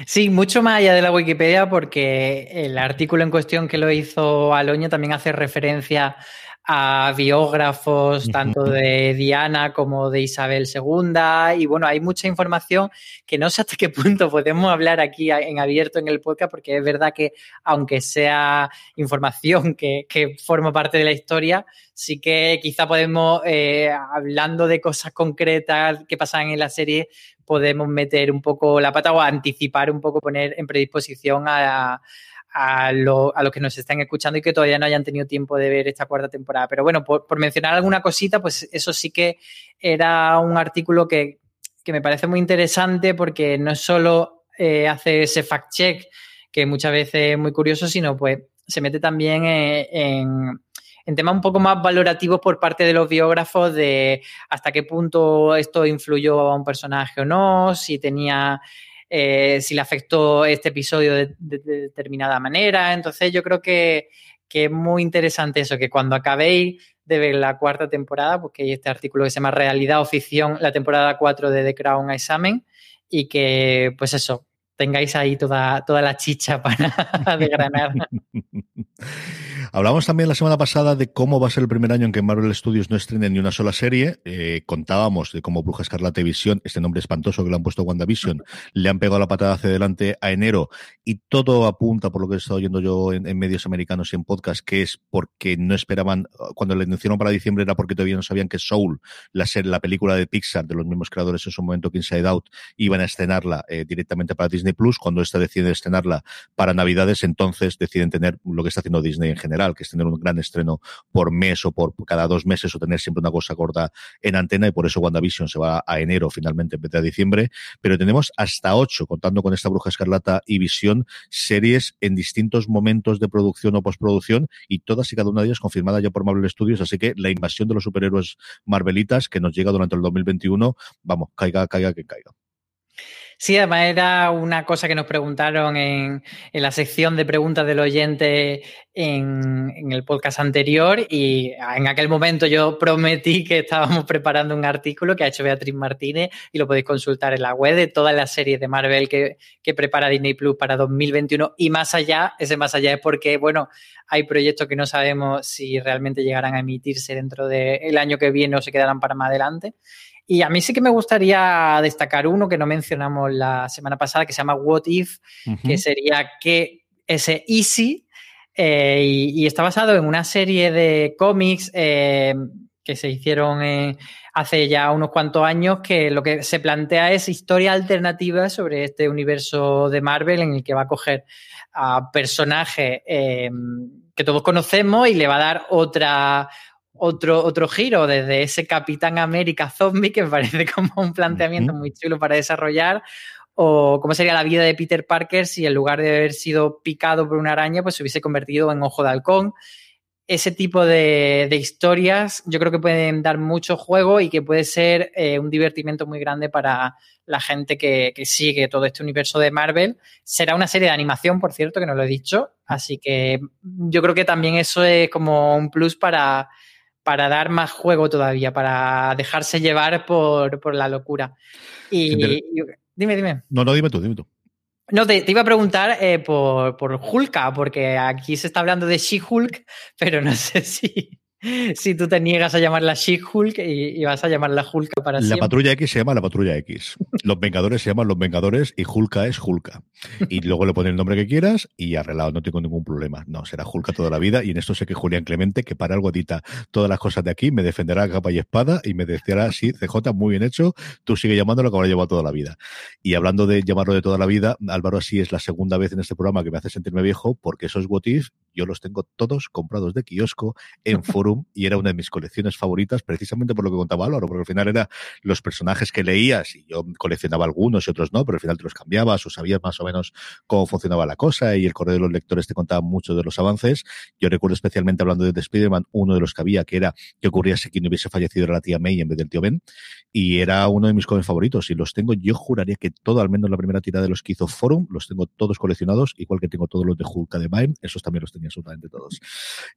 [0.06, 4.54] Sí, mucho más allá de la Wikipedia, porque el artículo en cuestión que lo hizo
[4.54, 6.16] Aloña también hace referencia
[6.68, 12.90] a biógrafos tanto de Diana como de Isabel II y bueno, hay mucha información
[13.24, 16.76] que no sé hasta qué punto podemos hablar aquí en abierto en el podcast porque
[16.76, 20.06] es verdad que aunque sea información que,
[20.44, 26.16] forma parte de la historia, sí que quizá podemos, eh, hablando de cosas concretas que
[26.16, 27.08] pasan en la serie,
[27.44, 32.02] podemos meter un poco la pata o anticipar un poco, poner en predisposición a, a,
[32.92, 36.06] los que nos están escuchando y que todavía no hayan tenido tiempo de ver esta
[36.06, 36.68] cuarta temporada.
[36.68, 39.38] Pero bueno, por, mencionar alguna cosita, pues eso sí que
[39.78, 41.38] era un artículo que,
[41.86, 46.06] me parece muy interesante porque no solo eh, hace ese fact-check,
[46.50, 50.60] que muchas veces es muy curioso, sino pues se mete también eh, en,
[51.06, 55.54] en temas un poco más valorativos por parte de los biógrafos de hasta qué punto
[55.54, 58.60] esto influyó a un personaje o no, si tenía,
[59.08, 62.92] eh, si le afectó este episodio de, determinada manera.
[62.92, 64.08] Entonces yo creo que,
[64.52, 68.88] es muy interesante eso, que cuando acabéis de ver la cuarta temporada, porque hay este
[68.88, 72.64] artículo que se llama Realidad o Ficción, la temporada 4 de The Crown a examen,
[73.08, 74.45] y que, pues eso,
[74.76, 77.92] tengáis ahí toda, toda la chicha para desgranar.
[79.72, 82.22] Hablamos también la semana pasada de cómo va a ser el primer año en que
[82.22, 84.20] Marvel Studios no estrene ni una sola serie.
[84.24, 87.82] Eh, contábamos de cómo Bruja Escarlata y Visión, este nombre espantoso que le han puesto
[87.82, 90.70] WandaVision, le han pegado la patada hacia adelante a enero
[91.04, 94.24] y todo apunta, por lo que he estado oyendo yo en, medios americanos y en
[94.24, 98.22] podcast, que es porque no esperaban, cuando le anunciaron para diciembre era porque todavía no
[98.22, 99.00] sabían que Soul,
[99.32, 102.26] la, serie, la película de Pixar de los mismos creadores en su momento que Inside
[102.26, 106.24] Out, iban a estrenarla eh, directamente para Disney Disney Plus, cuando esta decide estrenarla
[106.56, 110.06] para Navidades, entonces deciden tener lo que está haciendo Disney en general, que es tener
[110.06, 110.80] un gran estreno
[111.12, 114.66] por mes o por cada dos meses o tener siempre una cosa corta en antena
[114.66, 117.50] y por eso WandaVision se va a enero finalmente en vez de a diciembre.
[117.80, 123.20] Pero tenemos hasta ocho, contando con esta Bruja Escarlata y Visión, series en distintos momentos
[123.20, 126.50] de producción o postproducción y todas y cada una de ellas confirmada ya por Marvel
[126.50, 126.80] Studios.
[126.80, 131.28] Así que la invasión de los superhéroes Marvelitas que nos llega durante el 2021, vamos,
[131.36, 132.32] caiga, caiga, que caiga.
[133.38, 136.22] Sí, además era una cosa que nos preguntaron en,
[136.54, 138.62] la sección de preguntas del oyente
[138.94, 145.14] en, el podcast anterior y en aquel momento yo prometí que estábamos preparando un artículo
[145.14, 148.32] que ha hecho Beatriz Martínez y lo podéis consultar en la web de todas las
[148.32, 152.74] series de Marvel que, que prepara Disney Plus para 2021 y más allá, ese más
[152.74, 153.68] allá es porque, bueno,
[154.08, 158.56] hay proyectos que no sabemos si realmente llegarán a emitirse dentro del año que viene
[158.56, 159.74] o se quedarán para más adelante.
[160.26, 164.26] Y a mí sí que me gustaría destacar uno que no mencionamos la semana pasada,
[164.26, 165.18] que se llama What If,
[165.62, 168.06] que sería que ese Easy,
[168.58, 172.34] eh, y, está basado en una serie de cómics eh,
[172.82, 173.98] que se hicieron eh,
[174.32, 179.10] hace ya unos cuantos años, que lo que se plantea es historia alternativa sobre este
[179.10, 181.24] universo de Marvel en el que va a coger
[181.74, 186.48] a personajes que todos conocemos y le va a dar otra,
[186.98, 191.92] otro, otro giro desde ese Capitán América zombie que me parece como un planteamiento muy
[191.92, 193.02] chulo para desarrollar.
[193.54, 197.26] O cómo sería la vida de Peter Parker si en lugar de haber sido picado
[197.26, 199.54] por una araña, pues se hubiese convertido en ojo de halcón.
[200.28, 205.10] Ese tipo de, historias yo creo que pueden dar mucho juego y que puede ser
[205.14, 209.50] eh, un divertimento muy grande para la gente que, que, sigue todo este universo de
[209.50, 209.96] Marvel.
[210.22, 212.50] Será una serie de animación, por cierto, que no lo he dicho.
[212.66, 216.48] Así que yo creo que también eso es como un plus para,
[217.06, 221.36] para dar más juego todavía, para dejarse llevar por, la locura.
[221.88, 222.16] Y,
[222.96, 223.42] dime, dime.
[223.48, 224.26] No, no, dime tú, dime tú.
[224.90, 228.98] No, te, iba a preguntar eh, por, por Hulka, porque aquí se está hablando de
[228.98, 229.64] She-Hulk,
[229.96, 231.20] pero no sé si,
[231.74, 235.36] si tú te niegas a llamarla She-Hulk y, vas a llamarla Hulk para siempre.
[235.36, 236.96] La patrulla X se llama la patrulla X.
[237.22, 239.82] Los Vengadores se llaman los Vengadores y Hulka es Hulka.
[240.28, 243.24] Y luego le pones el nombre que quieras y arreglado, no tengo ningún problema.
[243.26, 245.94] No, será Hulka toda la vida y en esto sé que Julián Clemente, que para
[245.94, 249.50] algo edita todas las cosas de aquí, me defenderá capa y espada y me decirá,
[249.52, 252.56] sí, CJ, muy bien hecho, tú sigue llamándolo que habrá llevado toda la vida.
[253.02, 256.00] Y hablando de llamarlo de toda la vida, Álvaro, así es la segunda vez en
[256.00, 258.02] este programa que me hace sentirme viejo porque esos What
[258.56, 262.56] yo los tengo todos comprados de kiosco en Forum y era una de mis colecciones
[262.56, 264.88] favoritas precisamente por lo que contaba Álvaro, porque al final era
[265.22, 268.64] los personajes que leías y yo coleccionaba algunos y otros no, pero al final te
[268.64, 270.12] los cambiabas o sabías más o menos
[270.46, 273.38] cómo funcionaba la cosa y el correo de los lectores te contaba mucho de los
[273.38, 273.84] avances.
[274.18, 277.28] Yo recuerdo especialmente hablando de The Spider-Man, uno de los que había que era que
[277.28, 279.60] ocurría si quien hubiese fallecido era la tía May en vez del tío Ben
[280.12, 283.28] y era uno de mis cómics favoritos y los tengo, yo juraría que todo, al
[283.28, 286.48] menos la primera tirada de los que hizo Forum, los tengo todos coleccionados, igual que
[286.48, 289.20] tengo todos los de Hulk de Mine, esos también los tenía absolutamente todos.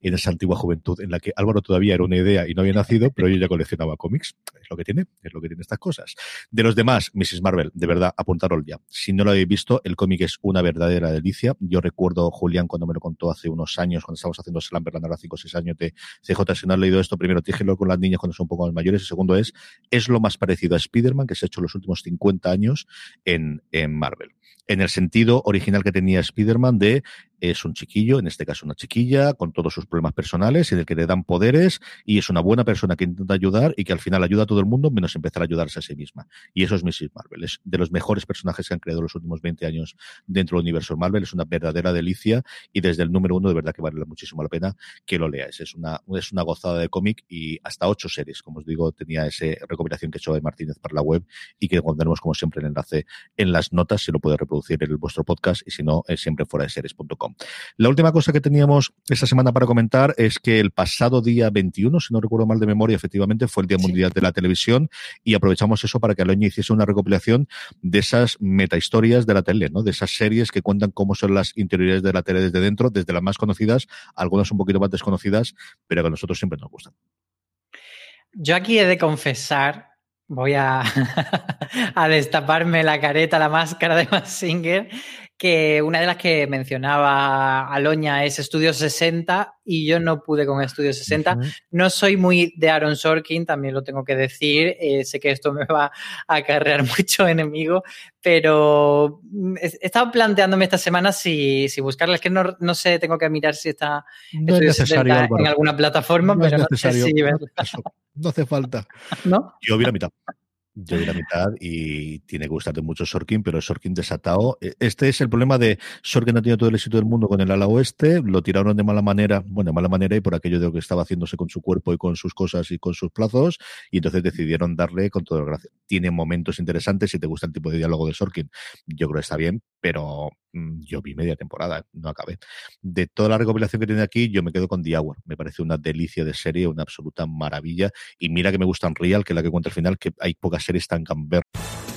[0.01, 2.73] En esa antigua juventud en la que Álvaro todavía era una idea y no había
[2.73, 4.35] nacido, pero yo ya coleccionaba cómics.
[4.61, 6.15] Es lo que tiene, es lo que tiene estas cosas.
[6.51, 7.41] De los demás, Mrs.
[7.41, 8.79] Marvel, de verdad, apuntaros ya.
[8.87, 11.55] Si no lo habéis visto, el cómic es una verdadera delicia.
[11.59, 15.17] Yo recuerdo, Julián, cuando me lo contó hace unos años, cuando estábamos haciendo Slamberland ahora
[15.17, 17.99] 5 o 6 años de CJ, si no has leído esto, primero, dígelo con las
[17.99, 19.01] niñas cuando son un poco más mayores.
[19.01, 19.53] Y segundo es,
[19.89, 22.87] es lo más parecido a Spider-Man que se ha hecho los últimos 50 años
[23.25, 24.31] en, en Marvel
[24.69, 27.03] en el sentido original que tenía Spider-Man de
[27.41, 30.85] es un chiquillo, en este caso una chiquilla, con todos sus problemas personales, en el
[30.85, 33.99] que le dan poderes y es una buena persona que intenta ayudar y que al
[33.99, 36.27] final ayuda a todo el mundo menos empezar a ayudarse a sí misma.
[36.53, 37.11] Y eso es Mrs.
[37.15, 37.43] Marvel.
[37.45, 39.95] Es de los mejores personajes que han creado los últimos 20 años
[40.27, 41.23] dentro del universo Marvel.
[41.23, 44.49] Es una verdadera delicia y desde el número uno de verdad que vale muchísimo la
[44.49, 45.59] pena que lo leáis.
[45.61, 49.25] Es una, es una gozada de cómic y hasta ocho series, como os digo, tenía
[49.25, 51.23] esa recomendación que he hecho de Martínez para la web
[51.57, 53.05] y que pondremos como siempre el enlace
[53.37, 56.45] en las notas, si lo puede reproducir en vuestro podcast y si no, es siempre
[56.45, 57.35] fuera de series.com.
[57.77, 61.99] La última cosa que teníamos esta semana para comentar es que el pasado día 21,
[61.99, 64.89] si no recuerdo mal de memoria, efectivamente fue el Día Mundial de la Televisión
[65.23, 67.47] y aprovechamos eso para que Aloña hiciese una recopilación
[67.81, 69.83] de esas metahistorias de la tele, ¿no?
[69.83, 73.13] De esas series que cuentan cómo son las interioridades de la tele desde dentro, desde
[73.13, 75.55] las más conocidas, algunas un poquito más desconocidas,
[75.87, 76.93] pero que a nosotros siempre nos gustan.
[78.33, 79.88] Yo aquí he de confesar
[80.29, 80.83] voy a,
[82.07, 84.89] destaparme la careta, la máscara de Massinger,
[85.39, 90.61] que una de las que mencionaba Aloña es Estudio 60 y yo no pude con
[90.61, 91.37] Estudio 60.
[91.71, 94.75] No soy muy de Aaron Sorkin, también lo tengo que decir.
[94.77, 95.93] Eh, sé que esto me va
[96.27, 97.83] a acarrear mucho enemigo,
[98.21, 99.21] pero
[99.61, 102.15] he estado planteándome esta semana si, si buscarla.
[102.15, 106.37] Es que no, no, sé, tengo que mirar si está no es en alguna plataforma,
[106.37, 107.13] pero no sé si...
[108.15, 108.85] No hace falta.
[109.23, 109.53] ¿No?
[109.61, 110.09] Yo vi la mitad.
[110.85, 114.57] Yo vi la mitad y tiene que gustarte mucho Sorkin, pero Sorkin desatado.
[114.61, 117.41] E, este es el problema de Sorkin ha tenido todo el éxito del mundo con
[117.41, 120.59] el ala oeste, lo tiraron de mala manera, bueno, de mala manera y por aquello
[120.59, 123.11] de lo que estaba haciéndose con su cuerpo y con sus cosas y con sus
[123.11, 123.57] plazos,
[123.91, 125.69] y entonces decidieron darle con todo el gracia.
[125.85, 128.49] Tiene momentos interesantes si te gusta el tipo de diálogo de Sorkin.
[128.85, 132.37] Yo creo que está bien, pero mm, yo vi media temporada, no acabé.
[132.81, 135.17] De toda la recopilación que tiene aquí, yo me quedo con The Hour.
[135.25, 137.91] Me parece una delicia de serie, una absoluta maravilla.
[138.17, 140.33] Y mira que me gusta Real, que es la que cuenta al final, que hay
[140.33, 141.43] pocas series tan camber.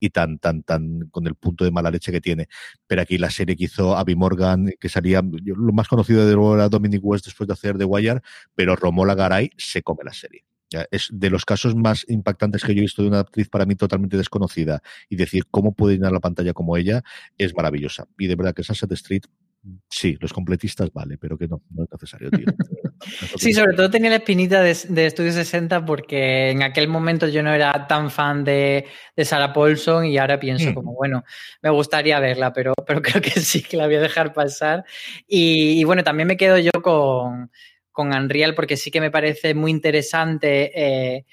[0.00, 2.48] y tan, tan, tan con el punto de mala leche que tiene.
[2.86, 6.54] Pero aquí la serie que hizo Abby Morgan, que salía, lo más conocido de nuevo
[6.54, 8.20] era Dominic West después de hacer The Wire,
[8.54, 10.44] pero Romola Garay se come la serie.
[10.90, 13.76] Es de los casos más impactantes que yo he visto de una actriz para mí
[13.76, 17.04] totalmente desconocida y decir cómo puede llenar la pantalla como ella
[17.38, 18.08] es maravillosa.
[18.18, 19.22] Y de verdad que Sunset Street
[19.88, 22.46] Sí, los completistas vale, pero que no, no es necesario, tío.
[23.36, 27.42] sí, sobre todo tenía la espinita de, de Estudio 60 porque en aquel momento yo
[27.42, 30.74] no era tan fan de, de Sarah Paulson y ahora pienso mm.
[30.74, 31.24] como, bueno,
[31.62, 34.84] me gustaría verla, pero, pero creo que sí, que la voy a dejar pasar.
[35.26, 37.50] Y, y bueno, también me quedo yo con,
[37.90, 40.72] con Unreal porque sí que me parece muy interesante.
[40.74, 41.24] Eh,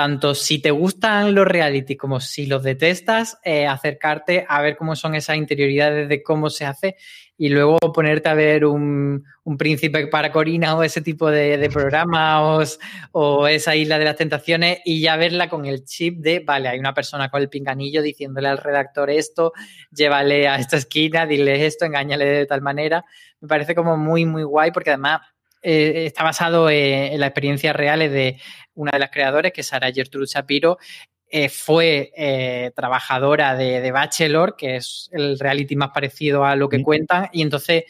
[0.00, 4.96] tanto si te gustan los reality como si los detestas, eh, acercarte a ver cómo
[4.96, 6.96] son esas interioridades de cómo se hace
[7.36, 11.68] y luego ponerte a ver un, un príncipe para Corina o ese tipo de, de
[11.68, 12.78] programas
[13.12, 16.78] o, esa isla de las tentaciones y ya verla con el chip de, vale, hay
[16.78, 19.52] una persona con el pinganillo diciéndole al redactor esto,
[19.90, 23.04] llévale a esta esquina, dile esto, engáñale de tal manera.
[23.42, 25.20] Me parece como muy, muy guay porque además
[25.62, 28.38] eh, está basado en, en las experiencias reales de
[28.74, 30.78] una de las creadoras, que es Sara Gertrude Shapiro,
[31.32, 36.68] eh, fue eh, trabajadora de, de, Bachelor, que es el reality más parecido a lo
[36.68, 37.84] que cuentan, y entonces,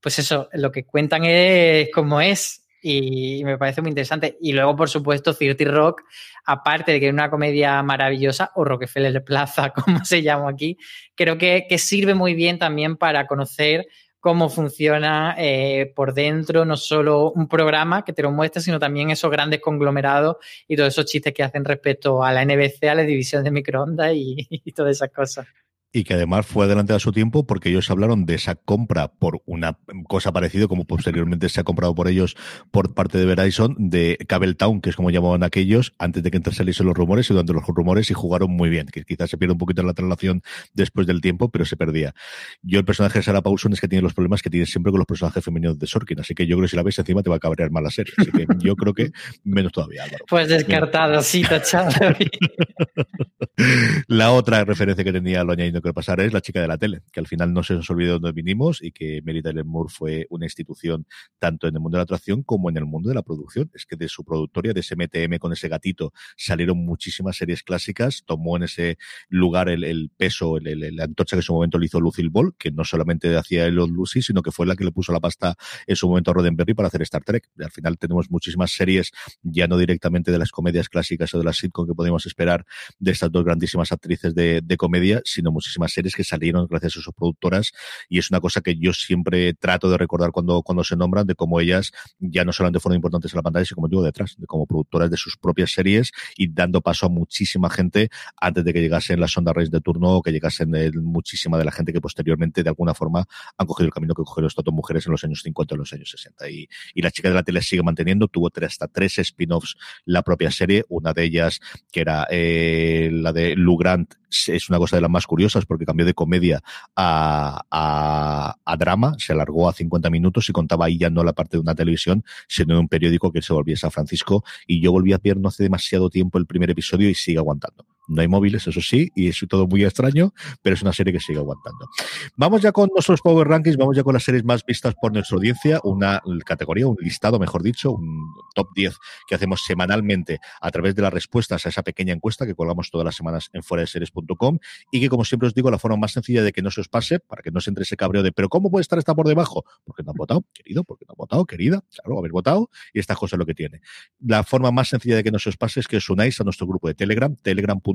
[0.00, 4.36] pues eso, lo que cuentan es como es, y me parece muy interesante.
[4.40, 6.02] Y luego, por supuesto, Cirti Rock,
[6.44, 10.78] aparte de que es una comedia maravillosa, o Rockefeller Plaza, como se llama aquí,
[11.16, 13.88] creo que, que sirve muy bien también para conocer
[14.26, 19.10] cómo funciona eh, por dentro, no solo un programa que te lo muestra, sino también
[19.10, 23.04] esos grandes conglomerados y todos esos chistes que hacen respecto a la NBC, a la
[23.04, 25.46] división de microondas y, y todas esas cosas
[25.92, 29.42] y que además fue adelante a su tiempo porque ellos hablaron de esa compra por
[29.46, 32.36] una cosa parecida como posteriormente se ha comprado por ellos
[32.70, 36.40] por parte de Verizon de Cable Town, que es como llamaban aquellos, antes de que
[36.50, 39.52] saliesen los rumores y durante los rumores y jugaron muy bien, que quizás se pierde
[39.52, 40.42] un poquito la traslación
[40.74, 42.14] después del tiempo, pero se perdía.
[42.62, 44.98] Yo el personaje de Sarah Paulson es que tiene los problemas que tiene siempre con
[44.98, 47.30] los personajes femeninos de Sorkin, así que yo creo que si la ves encima te
[47.30, 49.10] va a cabrear mal la serie, así que yo creo que
[49.44, 50.24] menos todavía, Álvaro.
[50.28, 51.90] Pues descartado, sí, tachado.
[54.08, 57.20] la otra referencia que tenía lo añadiendo que es la chica de la tele, que
[57.20, 60.26] al final no se nos olvidó de dónde vinimos y que Mary Tyler Moore fue
[60.30, 61.06] una institución
[61.38, 63.70] tanto en el mundo de la atracción como en el mundo de la producción.
[63.74, 68.24] Es que de su productoria, de ese MTM con ese gatito, salieron muchísimas series clásicas,
[68.24, 72.00] tomó en ese lugar el, peso, el, la antorcha que en su momento le hizo
[72.00, 75.12] Lucille Ball, que no solamente hacía el Lucy, sino que fue la que le puso
[75.12, 77.48] la pasta en su momento a Roddenberry para hacer Star Trek.
[77.58, 81.56] al final tenemos muchísimas series, ya no directamente de las comedias clásicas o de las
[81.56, 82.64] sitcom que podemos esperar
[82.98, 87.00] de estas dos grandísimas actrices de, de comedia, sino muchísimas series que salieron gracias a
[87.00, 87.72] sus productoras
[88.08, 91.34] y es una cosa que yo siempre trato de recordar cuando, cuando se nombran, de
[91.34, 94.46] cómo ellas ya no solamente fueron importantes en la pantalla, sino como digo, detrás, de
[94.46, 98.80] como productoras de sus propias series y dando paso a muchísima gente antes de que
[98.80, 100.70] llegasen las Sonda Race de turno o que llegasen
[101.02, 103.24] muchísima de la gente que posteriormente de alguna forma
[103.56, 105.92] han cogido el camino que cogieron estas dos mujeres en los años 50 y los
[105.92, 106.50] años 60.
[106.50, 110.22] Y, y la chica de la tele sigue manteniendo, tuvo tres, hasta tres spin-offs la
[110.22, 114.14] propia serie, una de ellas que era eh, la de Lou Grant,
[114.48, 116.60] es una cosa de las más curiosas porque cambió de comedia
[116.94, 117.64] a,
[118.64, 121.62] a, drama, se alargó a 50 minutos y contaba ahí ya no la parte de
[121.62, 125.12] una televisión, sino de un periódico que se volvía a San Francisco y yo volví
[125.12, 127.95] a ver no hace demasiado tiempo el primer episodio y sigue aguantando.
[128.08, 130.32] No hay móviles, eso sí, y es todo muy extraño,
[130.62, 131.88] pero es una serie que sigue aguantando.
[132.36, 135.36] Vamos ya con nuestros Power Rankings, vamos ya con las series más vistas por nuestra
[135.36, 138.96] audiencia, una categoría, un listado, mejor dicho, un top 10
[139.28, 143.04] que hacemos semanalmente a través de las respuestas a esa pequeña encuesta que colgamos todas
[143.04, 144.58] las semanas en series.com
[144.90, 146.88] y que, como siempre os digo, la forma más sencilla de que no se os
[146.88, 149.26] pase, para que no se entre ese cabreo de, pero ¿cómo puede estar esta por
[149.26, 149.64] debajo?
[149.84, 153.14] Porque no han votado, querido, porque no han votado, querida, claro, haber votado y esta
[153.14, 153.80] cosa es lo que tiene.
[154.20, 156.44] La forma más sencilla de que no se os pase es que os unáis a
[156.44, 157.34] nuestro grupo de Telegram,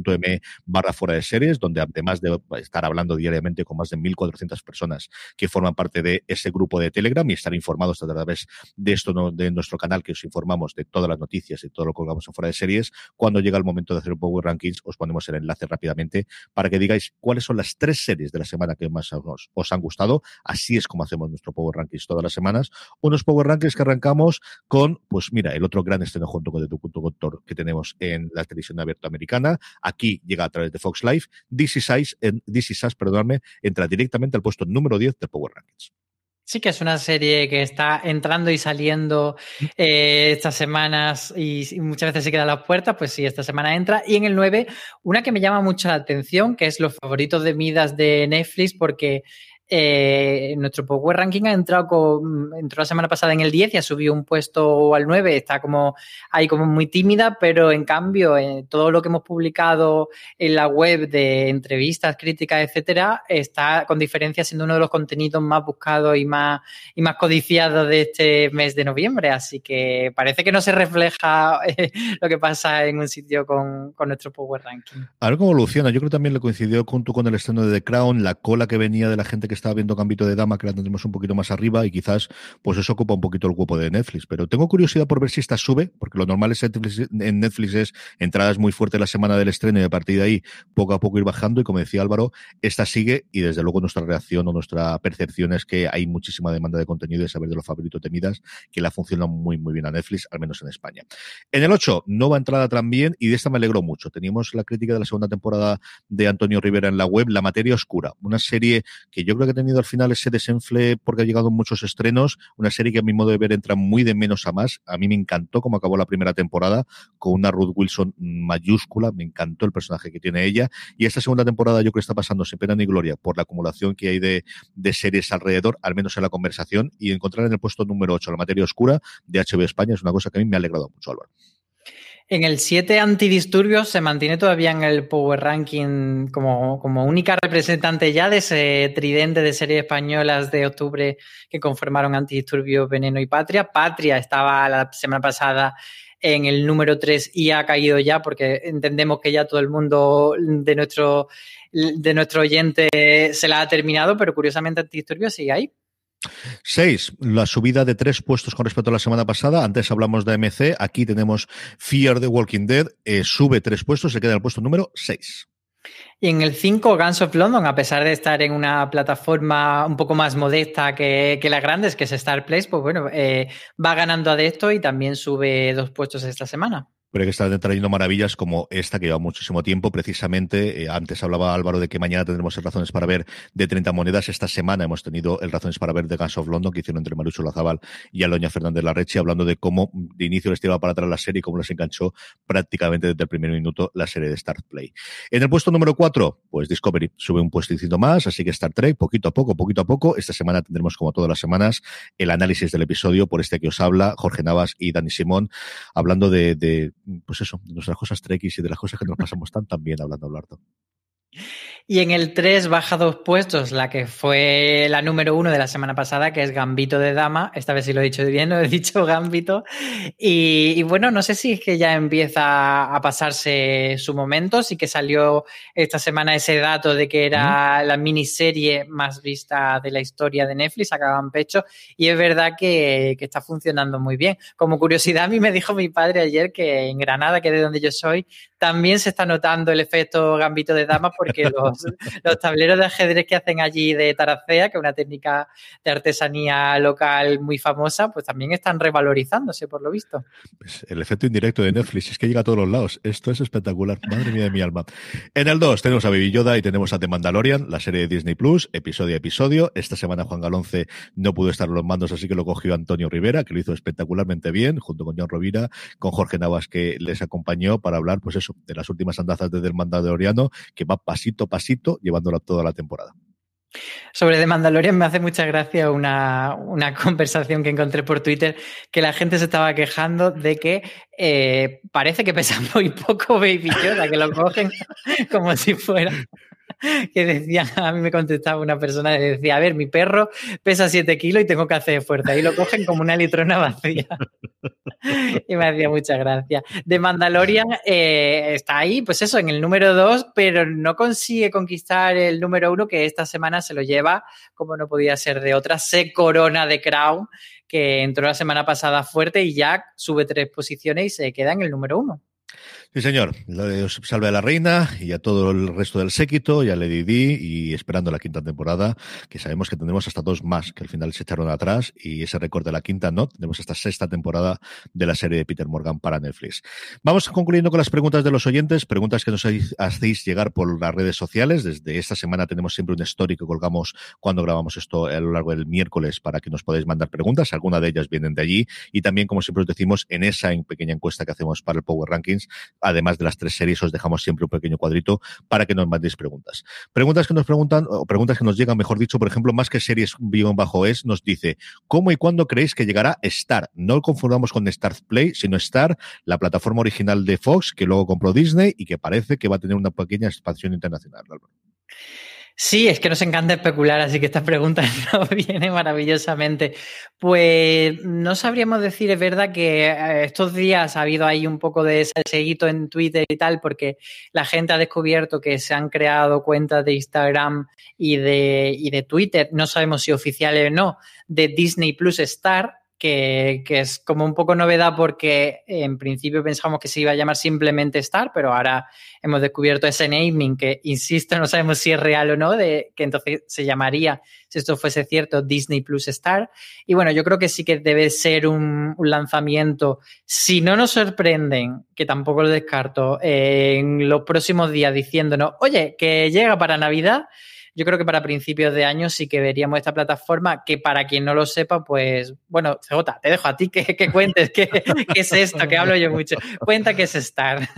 [0.03, 4.63] telegram.me barra fuera de series, donde además de estar hablando diariamente con más de 1.400
[4.63, 8.93] personas que forman parte de ese grupo de Telegram y estar informados a través de
[8.93, 11.97] esto, de nuestro canal, que os informamos de todas las noticias y todo lo que
[11.97, 14.97] colgamos en fuera de series, cuando llega el momento de hacer un Power Rankings, os
[14.97, 18.75] ponemos el enlace rápidamente para que digáis cuáles son las tres series de la semana
[18.75, 20.21] que más os, os han gustado.
[20.43, 22.71] Así es como hacemos nuestro Power Rankings todas las semanas.
[23.01, 26.67] Unos Power Rankings que arrancamos con, pues mira, el otro gran estreno junto con el
[26.67, 29.59] Doctor que tenemos en la televisión abierta americana.
[29.91, 31.27] Aquí llega a través de Fox Life.
[31.49, 32.15] DC Size,
[32.45, 35.91] DC Sass, perdóname, entra directamente al puesto número 10 del Power Rankings.
[36.43, 39.37] Sí, que es una serie que está entrando y saliendo
[39.77, 43.75] eh, estas semanas y, muchas veces se queda a las puertas, pues sí, esta semana
[43.75, 44.03] entra.
[44.05, 44.67] Y en el 9,
[45.03, 48.73] una que me llama mucho la atención, que es los favoritos de Midas de Netflix,
[48.73, 49.23] porque
[49.73, 53.77] eh, nuestro Power Ranking ha entrado con, entró la semana pasada en el 10 y
[53.77, 55.37] ha subido un puesto al 9.
[55.37, 55.95] Está como
[56.29, 60.67] ahí como muy tímida, pero en cambio, eh, todo lo que hemos publicado en la
[60.67, 66.17] web de entrevistas, críticas, etcétera, está con diferencia siendo uno de los contenidos más buscados
[66.17, 66.59] y más,
[66.93, 69.29] y más codiciados de este mes de noviembre.
[69.29, 73.93] Así que parece que no se refleja eh, lo que pasa en un sitio con,
[73.93, 75.03] con, nuestro Power Ranking.
[75.21, 75.91] A ver cómo evoluciona.
[75.91, 78.67] Yo creo que también le coincidió junto con el estreno de The Crown, la cola
[78.67, 81.11] que venía de la gente que estaba viendo Gambito de Dama, que la tendremos un
[81.11, 82.29] poquito más arriba y quizás
[82.63, 84.25] pues eso ocupa un poquito el cuerpo de Netflix.
[84.25, 87.93] Pero tengo curiosidad por ver si esta sube, porque lo normal es en Netflix es
[88.19, 90.43] entradas muy fuertes la semana del estreno y a partir de ahí
[90.73, 91.61] poco a poco ir bajando.
[91.61, 92.31] Y como decía Álvaro,
[92.61, 96.79] esta sigue y desde luego nuestra reacción o nuestra percepción es que hay muchísima demanda
[96.79, 98.41] de contenido y saber de los favoritos temidas
[98.71, 101.03] que la funcionan muy, muy bien a Netflix, al menos en España.
[101.51, 104.09] En el 8, nueva entrada también y de esta me alegro mucho.
[104.09, 107.75] Teníamos la crítica de la segunda temporada de Antonio Rivera en la web, La Materia
[107.75, 111.25] Oscura, una serie que yo creo que ha tenido al final ese desenfle porque ha
[111.25, 114.47] llegado muchos estrenos, una serie que a mi modo de ver entra muy de menos
[114.47, 114.81] a más.
[114.85, 116.85] A mí me encantó cómo acabó la primera temporada
[117.17, 121.45] con una Ruth Wilson mayúscula, me encantó el personaje que tiene ella y esta segunda
[121.45, 124.19] temporada yo creo que está pasando sin pena ni gloria por la acumulación que hay
[124.19, 124.43] de,
[124.93, 128.37] series alrededor, al menos en la conversación y encontrar en el puesto número 8 la
[128.37, 131.11] materia oscura de HBO España es una cosa que a mí me ha alegrado mucho,
[131.11, 131.29] Álvaro.
[132.33, 138.13] En el 7 antidisturbios se mantiene todavía en el Power Ranking como, como única representante
[138.13, 141.17] ya de ese tridente de series españolas de octubre
[141.49, 143.65] que conformaron Antidisturbios, Veneno y Patria.
[143.65, 145.75] Patria estaba la semana pasada
[146.21, 150.33] en el número 3 y ha caído ya porque entendemos que ya todo el mundo
[150.39, 151.27] de nuestro,
[151.73, 155.73] de nuestro oyente se la ha terminado, pero curiosamente Antidisturbios sigue ahí.
[156.63, 159.63] Seis, la subida de tres puestos con respecto a la semana pasada.
[159.63, 161.47] Antes hablamos de MC, aquí tenemos
[161.77, 165.47] Fear the Walking Dead, eh, sube tres puestos, se queda en el puesto número seis.
[166.19, 169.97] Y en el 5, Guns of London, a pesar de estar en una plataforma un
[169.97, 173.49] poco más modesta que, las grandes, que es Star Place, pues bueno, eh,
[173.83, 177.89] va ganando a esto y también sube dos puestos esta semana pero que están trayendo
[177.89, 179.91] maravillas como esta que lleva muchísimo tiempo.
[179.91, 183.91] Precisamente, eh, antes hablaba Álvaro de que mañana tendremos el Razones para Ver de 30
[183.91, 184.29] monedas.
[184.29, 187.15] Esta semana hemos tenido el Razones para Ver de Guns of London que hicieron entre
[187.15, 187.79] Marucho Lazabal
[188.11, 191.39] y Aloña Fernández Larreche, hablando de cómo de inicio les tiraba para atrás la serie
[191.39, 192.13] y cómo les enganchó
[192.45, 194.93] prácticamente desde el primer minuto la serie de Start Play.
[195.29, 198.97] En el puesto número 4, pues Discovery sube un puestito más, así que Star Trek,
[198.97, 200.17] poquito a poco, poquito a poco.
[200.17, 201.81] Esta semana tendremos, como todas las semanas,
[202.17, 205.49] el análisis del episodio por este que os habla, Jorge Navas y Dani Simón,
[205.93, 209.17] hablando de, de pues eso, de nuestras cosas trekkies y de las cosas que nos
[209.17, 210.59] pasamos tan, tan bien hablando, Blardo.
[211.87, 215.67] Y en el 3 baja dos puestos, la que fue la número uno de la
[215.67, 217.51] semana pasada, que es Gambito de Dama.
[217.53, 219.65] Esta vez sí lo he dicho bien, no he dicho Gambito.
[220.17, 224.63] Y, bueno, no sé si es que ya empieza a pasarse su momento.
[224.63, 225.43] Sí que salió
[225.75, 230.55] esta semana ese dato de que era la miniserie más vista de la historia de
[230.55, 231.65] Netflix, acaban pecho.
[231.97, 234.37] Y es verdad que, que está funcionando muy bien.
[234.55, 237.61] Como curiosidad, a mí me dijo mi padre ayer que en Granada, que es de
[237.61, 238.25] donde yo soy,
[238.57, 241.85] también se está notando el efecto Gambito de Dama porque los
[242.23, 245.47] los tableros de ajedrez que hacen allí de Taracea, que es una técnica
[245.85, 250.25] de artesanía local muy famosa, pues también están revalorizándose, por lo visto.
[250.57, 252.99] Pues el efecto indirecto de Netflix es que llega a todos los lados.
[253.03, 253.99] Esto es espectacular.
[254.09, 254.83] Madre mía de mi alma.
[255.35, 258.07] En el 2 tenemos a Baby Yoda y tenemos a The Mandalorian, la serie de
[258.07, 259.71] Disney Plus, episodio a episodio.
[259.75, 263.09] Esta semana Juan Galonce no pudo estar en los mandos, así que lo cogió Antonio
[263.09, 265.69] Rivera, que lo hizo espectacularmente bien, junto con John Rovira,
[265.99, 269.61] con Jorge Navas, que les acompañó para hablar, pues eso, de las últimas andazas de
[269.61, 273.13] The Mandaloriano, que va pasito a pasito llevándola toda la temporada.
[274.13, 278.55] Sobre The Mandalorian me hace mucha gracia una, una, conversación que encontré por Twitter
[278.91, 280.83] que la gente se estaba quejando de que
[281.17, 284.71] eh, parece que pesa muy poco Baby Yoda, que lo cogen
[285.31, 286.13] como si fuera
[287.13, 290.29] que decía, a mí me contestaba una persona que decía, a ver, mi perro
[290.63, 292.35] pesa 7 kilos y tengo que hacer fuerza.
[292.35, 294.07] Y lo cogen como una litrona vacía.
[295.47, 296.63] y me hacía mucha gracia.
[296.85, 302.17] De Mandalorian eh, está ahí, pues eso, en el número 2, pero no consigue conquistar
[302.17, 304.23] el número 1 que esta semana se lo lleva,
[304.53, 307.27] como no podía ser de otra, se corona de Crown,
[307.67, 311.61] que entró la semana pasada fuerte y ya sube tres posiciones y se queda en
[311.61, 312.21] el número 1.
[312.93, 313.33] Sí, señor.
[314.03, 317.37] Salve a la reina y a todo el resto del séquito, y a Lady Di,
[317.39, 318.97] y esperando la quinta temporada,
[319.29, 322.37] que sabemos que tendremos hasta dos más, que al final se echaron atrás, y ese
[322.37, 323.27] récord de la quinta no.
[323.27, 324.59] Tenemos esta sexta temporada
[324.93, 326.63] de la serie de Peter Morgan para Netflix.
[327.01, 330.93] Vamos concluyendo con las preguntas de los oyentes, preguntas que nos hacéis llegar por las
[330.93, 331.63] redes sociales.
[331.63, 335.51] Desde esta semana tenemos siempre un story que colgamos cuando grabamos esto a lo largo
[335.51, 337.53] del miércoles para que nos podáis mandar preguntas.
[337.53, 340.93] Algunas de ellas vienen de allí, y también, como siempre os decimos, en esa pequeña
[340.93, 342.49] encuesta que hacemos para el Power Rankings,
[342.81, 346.15] además de las tres series, os dejamos siempre un pequeño cuadrito para que nos mandéis
[346.15, 346.63] preguntas.
[346.93, 349.79] Preguntas que nos preguntan, o preguntas que nos llegan, mejor dicho, por ejemplo, más que
[349.79, 351.57] series guion bajo es, nos dice,
[351.87, 353.69] ¿cómo y cuándo creéis que llegará Star?
[353.73, 358.05] No lo confundamos con Star Play, sino Star, la plataforma original de Fox, que luego
[358.05, 361.23] compró Disney y que parece que va a tener una pequeña expansión internacional.
[362.55, 364.83] Sí, es que nos encanta especular, así que esta pregunta
[365.13, 366.75] nos viene maravillosamente.
[367.17, 371.83] Pues no sabríamos decir, es verdad que eh, estos días ha habido ahí un poco
[371.83, 373.97] de seguito en Twitter y tal, porque
[374.31, 379.03] la gente ha descubierto que se han creado cuentas de Instagram y de, y de
[379.03, 380.97] Twitter, no sabemos si oficiales o no,
[381.27, 386.87] de Disney Plus Star, que, es como un poco novedad porque en principio pensamos que
[386.87, 388.85] se iba a llamar simplemente Star, pero ahora
[389.23, 393.03] hemos descubierto ese naming que, insisto, no sabemos si es real o no, de que
[393.03, 396.51] entonces se llamaría, si esto fuese cierto, Disney Plus Star.
[396.85, 401.87] Y bueno, yo creo que sí que debe ser un, lanzamiento, si no nos sorprenden,
[401.95, 407.23] que tampoco lo descarto, en los próximos días diciéndonos, oye, que llega para Navidad
[407.73, 411.25] yo creo que para principios de año sí que veríamos esta plataforma que para quien
[411.25, 414.69] no lo sepa, pues, bueno, CJ, te dejo a ti que, cuentes qué,
[415.15, 416.35] es esto, que hablo yo mucho.
[416.59, 417.69] Cuenta qué es Star.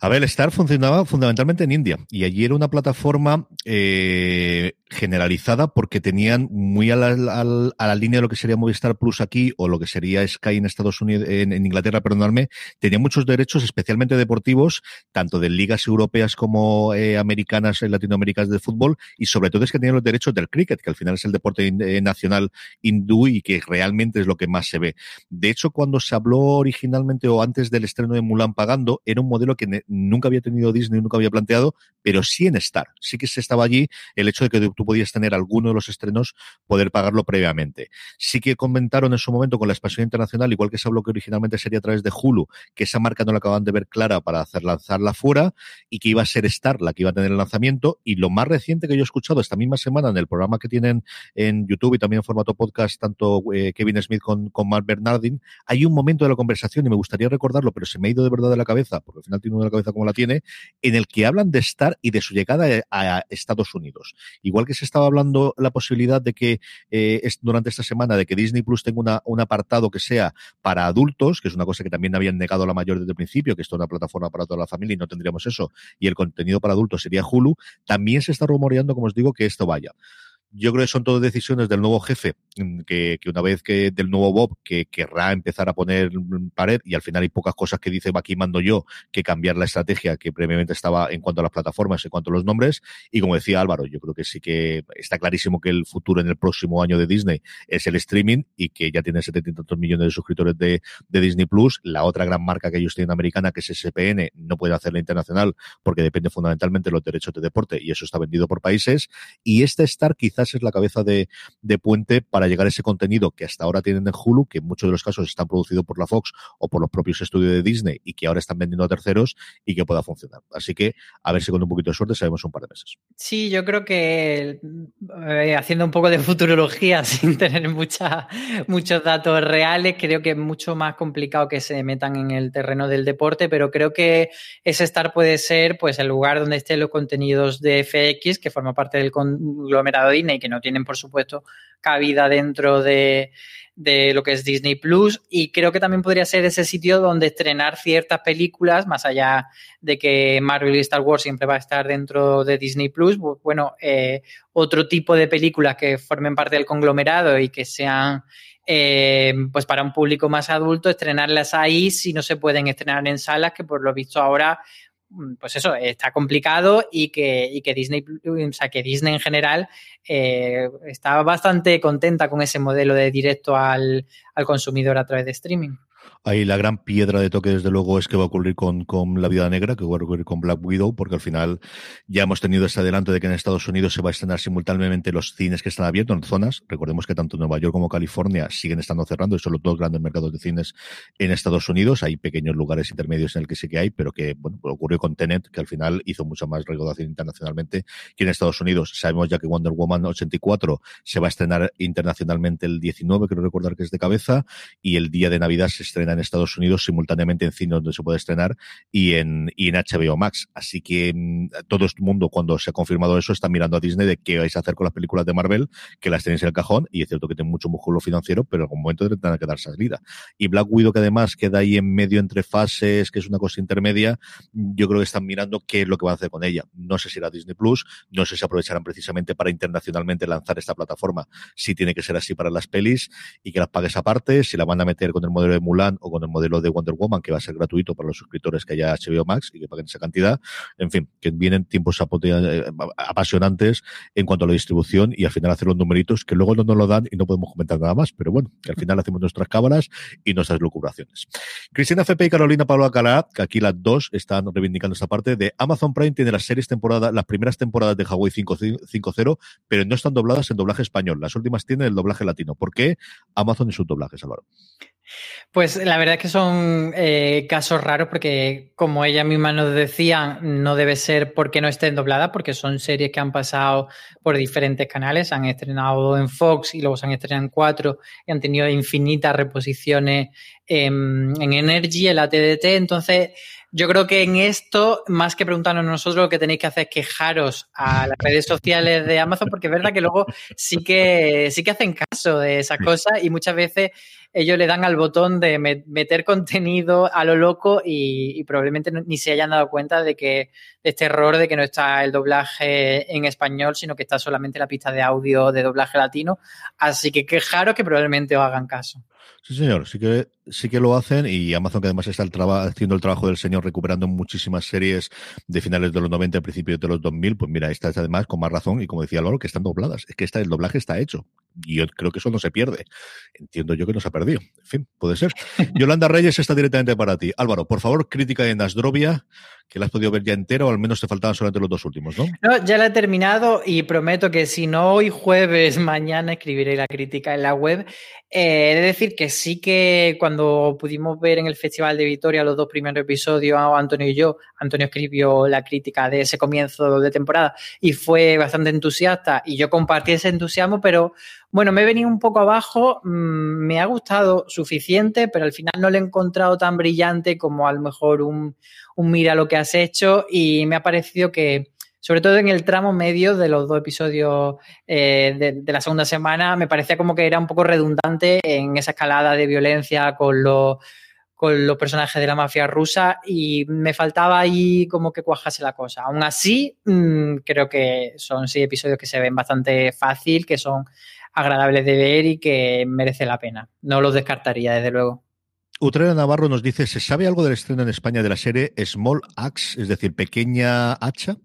[0.00, 6.00] A ver, Star funcionaba fundamentalmente en India y allí era una plataforma eh, generalizada porque
[6.00, 9.68] tenían muy a la, a la, línea de lo que sería Movistar Plus aquí o
[9.68, 14.82] lo que sería Sky en Estados Unidos, en, Inglaterra, perdonadme, tenía muchos derechos, especialmente deportivos,
[15.12, 19.70] tanto de ligas europeas como eh, americanas y latinoamericanas de fútbol, y sobre todo es
[19.70, 23.26] que tenían los derechos del cricket, que al final es el deporte eh, nacional hindú
[23.26, 24.96] y que realmente es lo que más se ve.
[25.28, 29.28] De hecho, cuando se habló originalmente o antes del estreno de Mulan pagando, era un
[29.28, 32.86] modelo que nunca había tenido Disney, nunca había planteado, pero sí en Star.
[32.98, 35.90] Sí que se estaba allí el hecho de que tú podías tener alguno de los
[35.90, 36.34] estrenos,
[36.66, 37.90] poder pagarlo previamente.
[38.16, 41.10] Sí que comentaron en su momento con la expansión internacional, igual que se habló que
[41.10, 44.22] originalmente sería a través de Hulu, que esa marca no la acaban de ver clara
[44.22, 45.52] para hacer lanzarla fuera
[45.90, 48.00] y que iba a ser Star la que iba a tener el lanzamiento.
[48.02, 49.02] Y lo más reciente que yo he
[49.34, 51.04] esta misma semana en el programa que tienen
[51.34, 55.40] en YouTube y también en formato podcast, tanto eh, Kevin Smith con, con Mark Bernardin,
[55.66, 58.24] hay un momento de la conversación y me gustaría recordarlo, pero se me ha ido
[58.24, 60.12] de verdad de la cabeza, porque al final tiene uno de la cabeza como la
[60.12, 60.42] tiene,
[60.82, 64.14] en el que hablan de Star y de su llegada a Estados Unidos.
[64.42, 66.60] Igual que se estaba hablando la posibilidad de que
[66.90, 71.40] eh, durante esta semana de que Disney Plus tenga un apartado que sea para adultos,
[71.40, 73.76] que es una cosa que también habían negado la mayor desde el principio, que esto
[73.76, 76.74] es una plataforma para toda la familia y no tendríamos eso, y el contenido para
[76.74, 79.92] adultos sería Hulu, también se está rumoreando, como os digo, que esto vaya.
[80.58, 84.08] Yo creo que son todas decisiones del nuevo jefe, mm, que, una vez que del
[84.08, 86.10] nuevo Bob, que querrá empezar a poner
[86.54, 89.66] pared, y al final hay pocas cosas que dice, aquí mando yo, que cambiar la
[89.66, 92.80] estrategia que previamente estaba en cuanto a las plataformas, en cuanto a los nombres.
[93.10, 96.28] Y como decía Álvaro, yo creo que sí que está clarísimo que el futuro en
[96.28, 100.10] el próximo año de Disney es el streaming y que ya tiene 70 millones de
[100.10, 101.80] suscriptores de, de Disney Plus.
[101.82, 105.54] La otra gran marca que ellos tienen americana, que es SPN, no puede hacerla internacional
[105.82, 109.08] porque depende fundamentalmente de los derechos de deporte y eso está vendido por países.
[109.44, 111.28] Y este Star quizás es la cabeza de,
[111.62, 114.64] de puente para llegar a ese contenido que hasta ahora tienen en Hulu, que en
[114.64, 117.62] muchos de los casos están producidos por la Fox o por los propios estudios de
[117.62, 120.40] Disney y que ahora están vendiendo a terceros y que pueda funcionar.
[120.52, 122.96] Así que a ver si con un poquito de suerte sabemos un par de meses.
[123.16, 124.60] Sí, yo creo que
[125.28, 128.28] eh, haciendo un poco de futurología sin tener mucha,
[128.66, 132.88] muchos datos reales, creo que es mucho más complicado que se metan en el terreno
[132.88, 134.30] del deporte, pero creo que
[134.64, 138.74] ese estar puede ser pues el lugar donde estén los contenidos de FX, que forma
[138.74, 141.44] parte del conglomerado Disney, que no tienen, por supuesto,
[141.80, 143.32] cabida dentro de,
[143.76, 145.22] de lo que es Disney Plus.
[145.28, 149.48] Y creo que también podría ser ese sitio donde estrenar ciertas películas, más allá
[149.80, 153.74] de que Marvel y Star Wars siempre va a estar dentro de Disney Plus, bueno,
[153.80, 154.22] eh,
[154.52, 158.24] otro tipo de películas que formen parte del conglomerado y que sean
[158.68, 163.18] eh, pues para un público más adulto, estrenarlas ahí si no se pueden estrenar en
[163.18, 164.58] salas, que por lo visto ahora
[165.40, 169.68] pues eso, está complicado y que, y que Disney, o sea, que Disney en general
[170.06, 175.30] eh, está bastante contenta con ese modelo de directo al, al consumidor a través de
[175.30, 175.76] streaming.
[176.24, 179.22] Ahí la gran piedra de toque, desde luego, es que va a ocurrir con, con
[179.22, 181.60] La Vida Negra, que va a ocurrir con Black Widow, porque al final
[182.08, 185.12] ya hemos tenido este adelanto de que en Estados Unidos se va a estrenar simultáneamente
[185.12, 186.64] los cines que están abiertos en zonas.
[186.68, 190.00] Recordemos que tanto Nueva York como California siguen estando cerrando, y son los dos grandes
[190.00, 190.74] mercados de cines
[191.18, 192.02] en Estados Unidos.
[192.02, 195.14] Hay pequeños lugares intermedios en el que sí que hay, pero que, bueno, ocurrió con
[195.14, 197.84] Tenet, que al final hizo mucha más recaudación internacionalmente
[198.16, 198.92] que en Estados Unidos.
[198.94, 203.76] Sabemos ya que Wonder Woman 84 se va a estrenar internacionalmente el 19, creo recordar
[203.76, 204.44] que es de cabeza,
[204.82, 208.02] y el día de Navidad se estrena en Estados Unidos simultáneamente en cine donde se
[208.02, 208.56] puede estrenar
[208.92, 210.48] y en, y en HBO Max.
[210.54, 214.06] Así que mm, todo el mundo, cuando se ha confirmado eso, está mirando a Disney
[214.06, 215.68] de qué vais a hacer con las películas de Marvel,
[216.00, 218.62] que las tenéis en el cajón, y es cierto que tiene mucho músculo financiero, pero
[218.62, 220.02] en algún momento tendrán que dar salida.
[220.36, 223.60] Y Black Widow, que además queda ahí en medio entre fases, que es una cosa
[223.60, 224.18] intermedia,
[224.52, 226.64] yo creo que están mirando qué es lo que van a hacer con ella.
[226.74, 230.74] No sé si era Disney Plus, no sé si aprovecharán precisamente para internacionalmente lanzar esta
[230.74, 233.10] plataforma, si tiene que ser así para las pelis,
[233.42, 235.85] y que las pagues aparte, si la van a meter con el modelo de Mulan
[236.00, 238.64] o con el modelo de Wonder Woman, que va a ser gratuito para los suscriptores
[238.64, 240.40] que haya HBO Max y que paguen esa cantidad.
[240.78, 242.64] En fin, que vienen tiempos eh,
[242.96, 243.82] apasionantes
[244.14, 246.76] en cuanto a la distribución y al final hacer los numeritos que luego no nos
[246.76, 248.12] lo dan y no podemos comentar nada más.
[248.12, 249.88] Pero bueno, que al final hacemos nuestras cábalas
[250.24, 251.26] y nuestras lucubraciones.
[251.72, 255.54] Cristina FP y Carolina Pablo Alcalá, que aquí las dos están reivindicando esta parte de
[255.58, 260.14] Amazon Prime tiene las series temporadas, las primeras temporadas de Hawaii 5.0, pero no están
[260.14, 261.20] dobladas en doblaje español.
[261.20, 262.54] Las últimas tienen el doblaje latino.
[262.54, 262.98] ¿Por qué
[263.34, 264.44] Amazon y sus doblajes, Álvaro?
[265.52, 270.38] Pues la verdad es que son eh, casos raros porque, como ella misma nos decía,
[270.42, 273.88] no debe ser porque no estén dobladas, porque son series que han pasado
[274.22, 278.32] por diferentes canales, han estrenado en Fox y luego se han estrenado en cuatro y
[278.32, 280.28] han tenido infinitas reposiciones
[280.66, 282.64] en, en Energy, en la TDT.
[282.64, 283.30] Entonces,
[283.72, 286.90] yo creo que en esto, más que preguntarnos nosotros, lo que tenéis que hacer es
[286.90, 290.24] quejaros a las redes sociales de Amazon, porque es verdad que luego
[290.56, 293.90] sí que, sí que hacen caso de esas cosas y muchas veces
[294.38, 299.32] ellos le dan al botón de meter contenido a lo loco y, probablemente ni se
[299.32, 300.50] hayan dado cuenta de que
[300.82, 304.68] este error de que no está el doblaje en español, sino que está solamente la
[304.68, 306.38] pista de audio de doblaje latino.
[306.76, 309.02] Así que quejaros que probablemente os hagan caso.
[309.42, 313.00] Sí, señor, sí que, sí que lo hacen y Amazon que además está haciendo el
[313.00, 315.08] trabajo del señor recuperando muchísimas series
[315.46, 318.26] de finales de los 90 a principios de los 2000, pues mira, esta es además
[318.26, 320.04] con más razón y como decía Álvaro, que están dobladas.
[320.08, 321.24] Es que esta, el doblaje está hecho
[321.56, 322.84] yo creo que eso no se pierde.
[323.34, 324.40] Entiendo yo que no se ha perdido.
[324.40, 325.32] En fin, puede ser.
[325.74, 327.32] Yolanda Reyes está directamente para ti.
[327.36, 329.26] Álvaro, por favor, crítica de Nasdrovia
[329.68, 331.84] que la has podido ver ya entera o al menos te faltaban solamente los dos
[331.84, 332.26] últimos, ¿no?
[332.40, 336.86] No, ya la he terminado y prometo que si no hoy jueves, mañana escribiré la
[336.86, 337.86] crítica en la web.
[338.30, 342.44] Eh, he de decir que sí que cuando pudimos ver en el Festival de Vitoria
[342.44, 347.10] los dos primeros episodios, Antonio y yo, Antonio escribió la crítica de ese comienzo de
[347.10, 351.12] temporada y fue bastante entusiasta y yo compartí ese entusiasmo, pero
[351.50, 355.72] bueno, me he venido un poco abajo, mm, me ha gustado suficiente, pero al final
[355.78, 358.56] no lo he encontrado tan brillante como a lo mejor un,
[358.96, 362.64] un mira lo que has hecho y me ha parecido que, sobre todo en el
[362.64, 367.26] tramo medio de los dos episodios eh, de, la segunda semana, me parecía como que
[367.26, 370.78] era un poco redundante en esa escalada de violencia con los,
[371.34, 375.74] con los personajes de la mafia rusa y me faltaba ahí como que cuajase la
[375.74, 376.04] cosa.
[376.04, 380.84] Aún así, mm, creo que son seis episodios que se ven bastante fácil, que son
[381.34, 383.68] agradables de ver y que merece la pena.
[383.82, 385.25] No los descartaría, desde luego.
[385.78, 389.20] Utrera Navarro nos dice, ¿se sabe algo del estreno en España de la serie Small
[389.36, 391.36] Axe, es decir, pequeña hacha?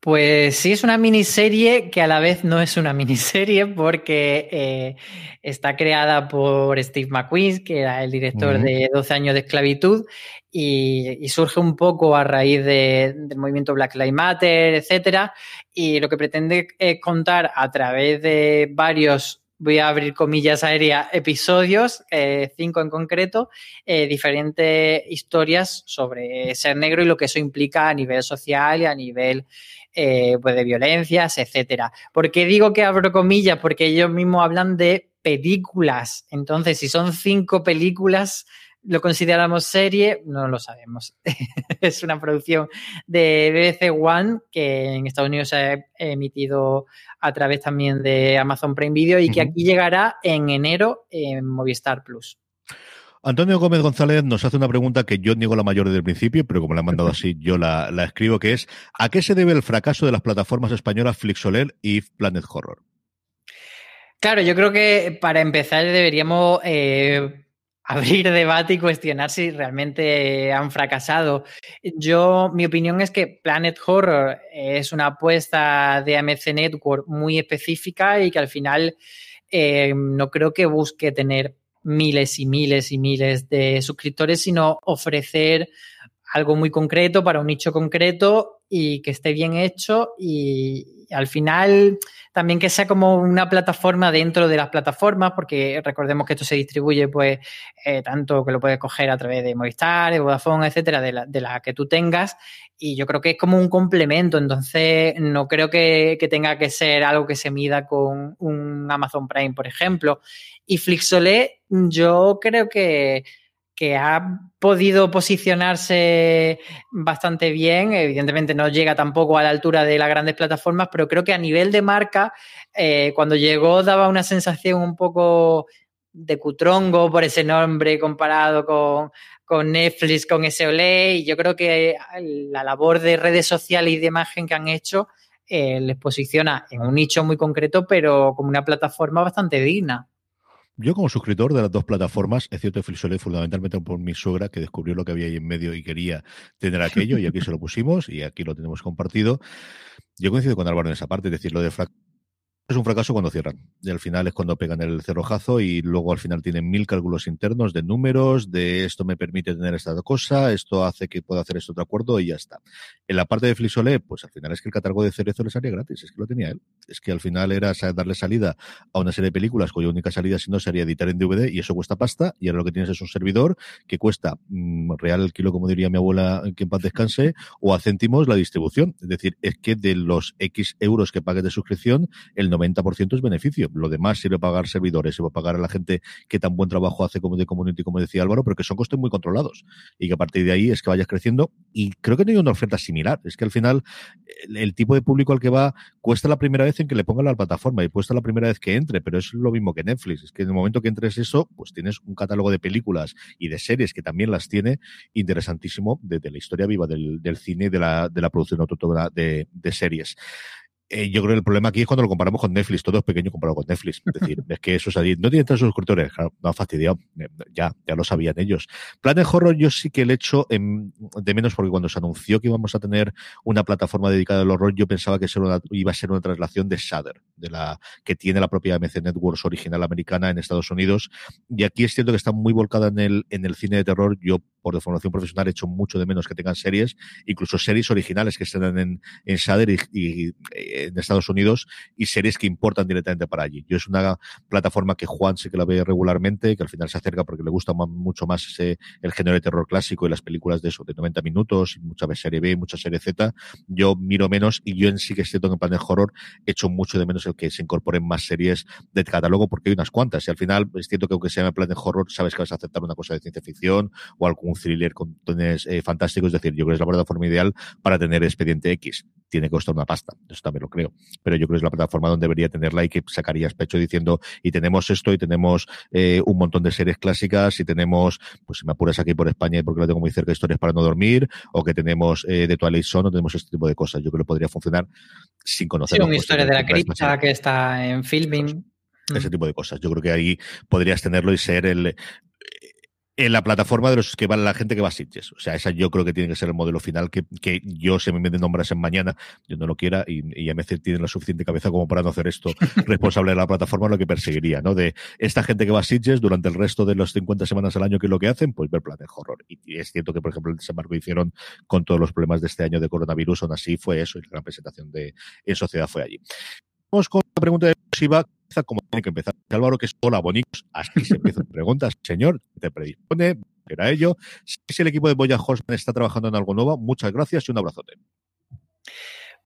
[0.00, 4.96] Pues sí, es una miniserie que a la vez no es una miniserie porque eh,
[5.42, 10.04] está creada por Steve McQueen, que era el director de 12 años de esclavitud,
[10.50, 15.32] y, surge un poco a raíz del movimiento Black Lives Matter, etcétera.
[15.72, 21.06] Y lo que pretende es contar a través de varios voy a abrir comillas aéreas,
[21.12, 23.48] episodios, eh, cinco en concreto,
[23.86, 28.86] eh, diferentes historias sobre ser negro y lo que eso implica a nivel social y
[28.86, 29.46] a nivel
[29.94, 31.92] eh, pues de violencias, etcétera.
[32.12, 33.58] ¿Por qué digo que abro comillas?
[33.58, 36.26] Porque ellos mismos hablan de películas.
[36.32, 38.46] Entonces, si son cinco películas,
[38.84, 40.22] ¿lo consideramos serie?
[40.26, 41.14] No lo sabemos.
[41.80, 42.68] es una producción
[43.06, 46.86] de BBC One que en Estados Unidos se ha emitido
[47.20, 52.02] a través también de Amazon Prime Video y que aquí llegará en enero en Movistar
[52.04, 52.38] Plus.
[53.24, 56.44] Antonio Gómez González nos hace una pregunta que yo niego la mayor desde el principio,
[56.44, 58.68] pero como la han mandado así, yo la, escribo, que es
[58.98, 62.82] ¿a qué se debe el fracaso de las plataformas españolas Flixoler y Planet Horror?
[64.18, 67.41] Claro, yo creo que para empezar deberíamos eh,
[67.92, 71.44] abrir debate y cuestionar si realmente han fracasado.
[71.82, 78.20] Yo, mi opinión es que Planet Horror es una apuesta de AMC Network muy específica
[78.20, 78.96] y que al final
[79.50, 85.68] eh, no creo que busque tener miles y miles y miles de suscriptores, sino ofrecer
[86.32, 91.98] algo muy concreto para un nicho concreto y que esté bien hecho y al final
[92.32, 96.54] también que sea como una plataforma dentro de las plataformas, porque recordemos que esto se
[96.54, 97.38] distribuye pues
[97.84, 101.26] eh, tanto que lo puedes coger a través de Movistar, de Vodafone, etcétera, de la,
[101.26, 102.36] de la, que tú tengas
[102.78, 106.70] y yo creo que es como un complemento, entonces no creo que, que tenga que
[106.70, 110.20] ser algo que se mida con un Amazon Prime, por ejemplo.
[110.66, 113.24] Y Flixolé, yo creo que
[113.74, 116.60] que ha podido posicionarse
[116.90, 117.92] bastante bien.
[117.92, 121.38] Evidentemente no llega tampoco a la altura de las grandes plataformas, pero creo que a
[121.38, 122.32] nivel de marca,
[122.74, 125.66] eh, cuando llegó daba una sensación un poco
[126.12, 129.10] de cutrongo por ese nombre comparado con,
[129.44, 134.06] con Netflix, con SOLE, y yo creo que la labor de redes sociales y de
[134.06, 135.08] imagen que han hecho
[135.46, 140.08] eh, les posiciona en un nicho muy concreto, pero como una plataforma bastante digna.
[140.82, 144.60] Yo como suscriptor de las dos plataformas, es cierto que fundamentalmente por mi suegra que
[144.60, 146.24] descubrió lo que había ahí en medio y quería
[146.58, 149.40] tener aquello y aquí se lo pusimos y aquí lo tenemos compartido.
[150.18, 151.70] Yo coincido con Álvaro en esa parte, es decir, lo de
[152.72, 153.58] es un fracaso cuando cierran.
[153.80, 157.26] Y al final es cuando pegan el cerrojazo y luego al final tienen mil cálculos
[157.26, 161.56] internos de números, de esto me permite tener esta cosa, esto hace que pueda hacer
[161.58, 162.60] este otro acuerdo y ya está.
[163.06, 165.50] En la parte de Flixolé, pues al final es que el catálogo de Cerezo le
[165.50, 166.60] salía gratis, es que lo tenía él.
[166.88, 168.56] Es que al final era darle salida
[168.92, 171.58] a una serie de películas cuya única salida si no sería editar en DVD y
[171.58, 173.56] eso cuesta pasta y ahora lo que tienes es un servidor
[173.86, 177.74] que cuesta mm, real el kilo, como diría mi abuela, que en paz descanse, o
[177.74, 178.96] a céntimos la distribución.
[179.00, 183.22] Es decir, es que de los X euros que pagues de suscripción, el 90% es
[183.22, 183.70] beneficio.
[183.74, 186.68] Lo demás sirve para pagar servidores, sirve para pagar a la gente que tan buen
[186.68, 189.64] trabajo hace como de community, como decía Álvaro, pero que son costes muy controlados.
[189.98, 191.52] Y que a partir de ahí es que vayas creciendo.
[191.72, 193.20] Y creo que no hay una oferta similar.
[193.24, 193.82] Es que al final
[194.54, 197.26] el, tipo de público al que va cuesta la primera vez en que le pongan
[197.26, 200.24] la plataforma y cuesta la primera vez que entre, pero es lo mismo que Netflix.
[200.24, 203.48] Es que en el momento que entres eso, pues tienes un catálogo de películas y
[203.48, 204.78] de series que también las tiene
[205.14, 209.48] interesantísimo desde la historia viva del, cine y de la, de la producción autónoma de,
[209.52, 210.16] de series.
[210.94, 213.04] Eh, yo creo que el problema aquí es cuando lo comparamos con Netflix, todo es
[213.04, 214.02] pequeño comparado con Netflix.
[214.04, 215.16] Es decir, es que eso es allí.
[215.16, 218.68] No tiene tantos suscriptores, no han fastidiado, eh, ya, ya lo sabían ellos.
[219.00, 222.74] Planet Horror yo sí que el hecho de menos porque cuando se anunció que íbamos
[222.74, 225.26] a tener una plataforma dedicada al horror, yo pensaba que
[225.70, 229.46] iba a ser una traslación de Shudder, de la que tiene la propia MC Networks
[229.46, 231.10] original americana en Estados Unidos.
[231.48, 234.18] Y aquí es cierto que está muy volcada en el, en el cine de terror.
[234.20, 236.96] Yo, por formación profesional, he hecho mucho de menos que tengan series,
[237.26, 242.38] incluso series originales que estén en, en Shudder y, eh, en Estados Unidos y series
[242.38, 243.64] que importan directamente para allí.
[243.68, 246.98] Yo es una plataforma que Juan sí que la ve regularmente, que al final se
[246.98, 250.62] acerca porque le gusta mucho más ese, el género de terror clásico y las películas
[250.62, 253.34] de eso, de 90 minutos, mucha vez serie B, mucha serie Z.
[253.66, 256.12] Yo miro menos y yo en sí que estoy en plan de horror
[256.46, 259.90] echo mucho de menos el que se incorporen más series de catálogo porque hay unas
[259.90, 262.42] cuantas y al final es cierto que aunque sea en plan de horror sabes que
[262.42, 266.28] vas a aceptar una cosa de ciencia ficción o algún thriller con tones eh, fantásticos,
[266.28, 269.06] es decir, yo creo que es la plataforma ideal para tener expediente X.
[269.28, 270.92] Tiene que costar una pasta, eso también lo creo.
[271.22, 274.20] Pero yo creo que es la plataforma donde debería tenerla y que sacarías pecho diciendo,
[274.42, 278.66] y tenemos esto, y tenemos eh, un montón de series clásicas, y tenemos, pues si
[278.66, 281.64] me apuras aquí por España, porque lo tengo muy cerca, historias para no dormir, o
[281.64, 284.02] que tenemos eh, de Twilight Zone, o tenemos este tipo de cosas.
[284.02, 284.86] Yo creo que podría funcionar
[285.44, 285.98] sin conocer.
[285.98, 288.64] Sí, una historia de la cripta que está en filming.
[289.14, 289.80] Ese tipo de cosas.
[289.80, 290.38] Yo creo que ahí
[290.68, 291.96] podrías tenerlo y ser el
[293.16, 295.32] en la plataforma de los que va la gente que va a Sitges.
[295.32, 297.98] O sea, esa yo creo que tiene que ser el modelo final que, que yo
[297.98, 301.08] se me meten nombres en mañana, yo no lo quiera y, y AMC tiene la
[301.08, 302.50] suficiente cabeza como para no hacer esto
[302.86, 304.74] responsable de la plataforma, lo que perseguiría, ¿no?
[304.74, 307.82] De esta gente que va a Sitges durante el resto de los 50 semanas al
[307.82, 309.44] año que es lo que hacen, pues ver Planet Horror.
[309.48, 311.34] Y, y es cierto que, por ejemplo, el desembarco hicieron
[311.66, 314.28] con todos los problemas de este año de coronavirus, aún así fue eso y la
[314.30, 316.20] gran presentación de en sociedad fue allí.
[316.90, 318.26] Vamos con la pregunta de Shiva
[318.62, 319.34] como tiene que empezar.
[319.48, 320.66] Álvaro, que es hola, bonitos.
[320.72, 321.94] Así se empiezan preguntas.
[322.02, 323.38] Señor, te predispone,
[323.68, 324.16] era ello.
[324.44, 327.58] Si el equipo de Boya Horseman está trabajando en algo nuevo, muchas gracias y un
[327.58, 327.94] abrazote.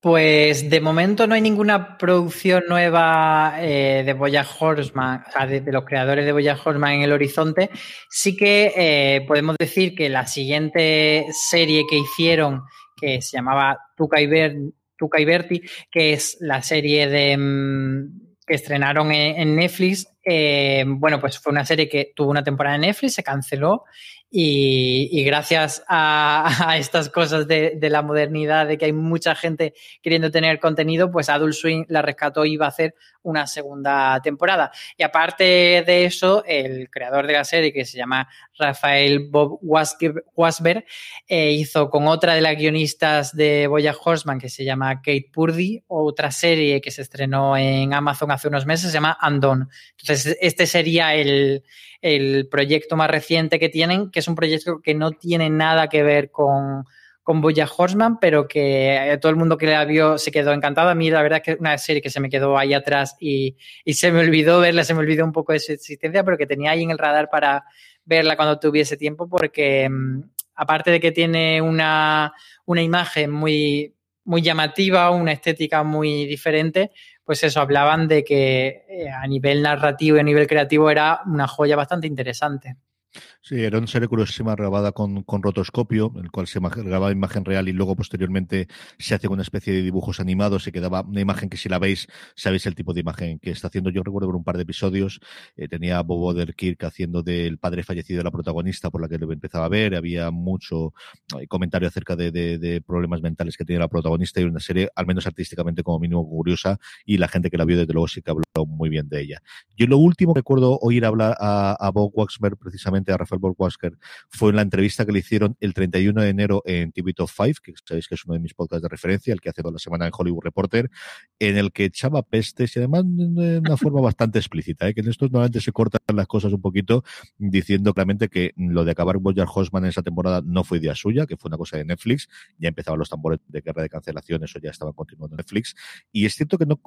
[0.01, 5.85] Pues de momento no hay ninguna producción nueva eh, de Boya Horseman, o de, los
[5.85, 7.71] creadores de Boya Horseman en el horizonte.
[8.11, 12.63] Sí que eh, podemos decir que la siguiente serie que hicieron,
[12.97, 14.57] que se llamaba Tuca y, Ber
[14.97, 21.19] Tuca y Berti, que es la serie de, mm, que estrenaron en, Netflix, eh, bueno,
[21.21, 23.85] pues fue una serie que tuvo una temporada en Netflix, se canceló
[24.31, 30.61] y, gracias a, estas cosas de, la modernidad, de que hay mucha gente queriendo tener
[30.61, 34.71] contenido, pues Adult Swing la rescató y iba a hacer una segunda temporada.
[34.97, 38.29] Y aparte de eso, el creador de la serie, que se llama
[38.59, 40.85] Rafael Bob Wasberg,
[41.27, 45.83] eh, hizo con otra de las guionistas de Boya Horseman, que se llama Kate Purdy,
[45.87, 49.69] otra serie que se estrenó en Amazon hace unos meses, se llama Andon.
[49.99, 51.65] Entonces, este sería el,
[52.01, 56.03] el proyecto más reciente que tienen, que es un proyecto que no tiene nada que
[56.03, 56.85] ver con,
[57.27, 60.91] con Boya Horseman, pero que todo el mundo que la vio se quedó encantado.
[60.91, 63.17] A mí, la verdad, es que es una serie que se me quedó ahí atrás
[63.19, 66.39] y, y, se me olvidó verla, se me olvidó un poco de su existencia, pero
[66.39, 67.65] que tenía ahí en el radar para
[68.07, 70.23] verla cuando tuviese tiempo, porque mm,
[70.55, 72.33] aparte de que tiene una,
[72.65, 73.95] una imagen muy,
[74.25, 76.93] muy llamativa, una estética muy diferente,
[77.25, 81.47] pues eso, hablaban de que eh, a nivel narrativo y a nivel creativo era una
[81.49, 82.77] joya bastante interesante.
[83.49, 87.45] Sí, era una serie curiosísima grabada con, con rotoscopio, en el cual se grababa imagen
[87.45, 88.67] real y luego posteriormente
[88.99, 92.09] se hace una especie de dibujos animados y quedaba una imagen que si la veis,
[92.35, 93.91] sabéis el tipo de imagen que está haciendo.
[93.91, 95.21] Yo recuerdo por un par de episodios,
[95.57, 99.17] eh, tenía a Bob Odenkirk haciendo del padre fallecido de la protagonista por la que
[99.17, 100.93] lo empezaba a ver, había mucho
[101.41, 105.07] eh, comentario acerca de, de, problemas mentales que tenía la protagonista y una serie, al
[105.07, 108.33] menos artísticamente como mínimo curiosa y la gente que la vio desde luego sí que
[108.33, 109.43] habló muy bien de ella.
[109.77, 114.57] Yo lo último recuerdo oír hablar a, Bob Waxberg, precisamente a Rafael Wasker fue en
[114.57, 118.09] la entrevista que le hicieron el 31 de enero en TV Top 5, que sabéis
[118.09, 120.13] que es uno de mis podcasts de referencia, el que hace toda la semana en
[120.17, 120.91] Hollywood Reporter,
[121.39, 124.95] en el que echaba pestes y además de una forma bastante explícita, ¿eh?
[124.95, 127.05] que en estos normalmente se cortan las cosas un poquito
[127.39, 131.27] diciendo claramente que lo de acabar Boyer Horseman en esa temporada no fue idea suya,
[131.27, 132.29] que fue una cosa de Netflix,
[132.59, 135.75] ya empezaban los tambores de guerra de cancelación, eso ya estaban continuando en Netflix,
[136.13, 136.81] y es cierto que no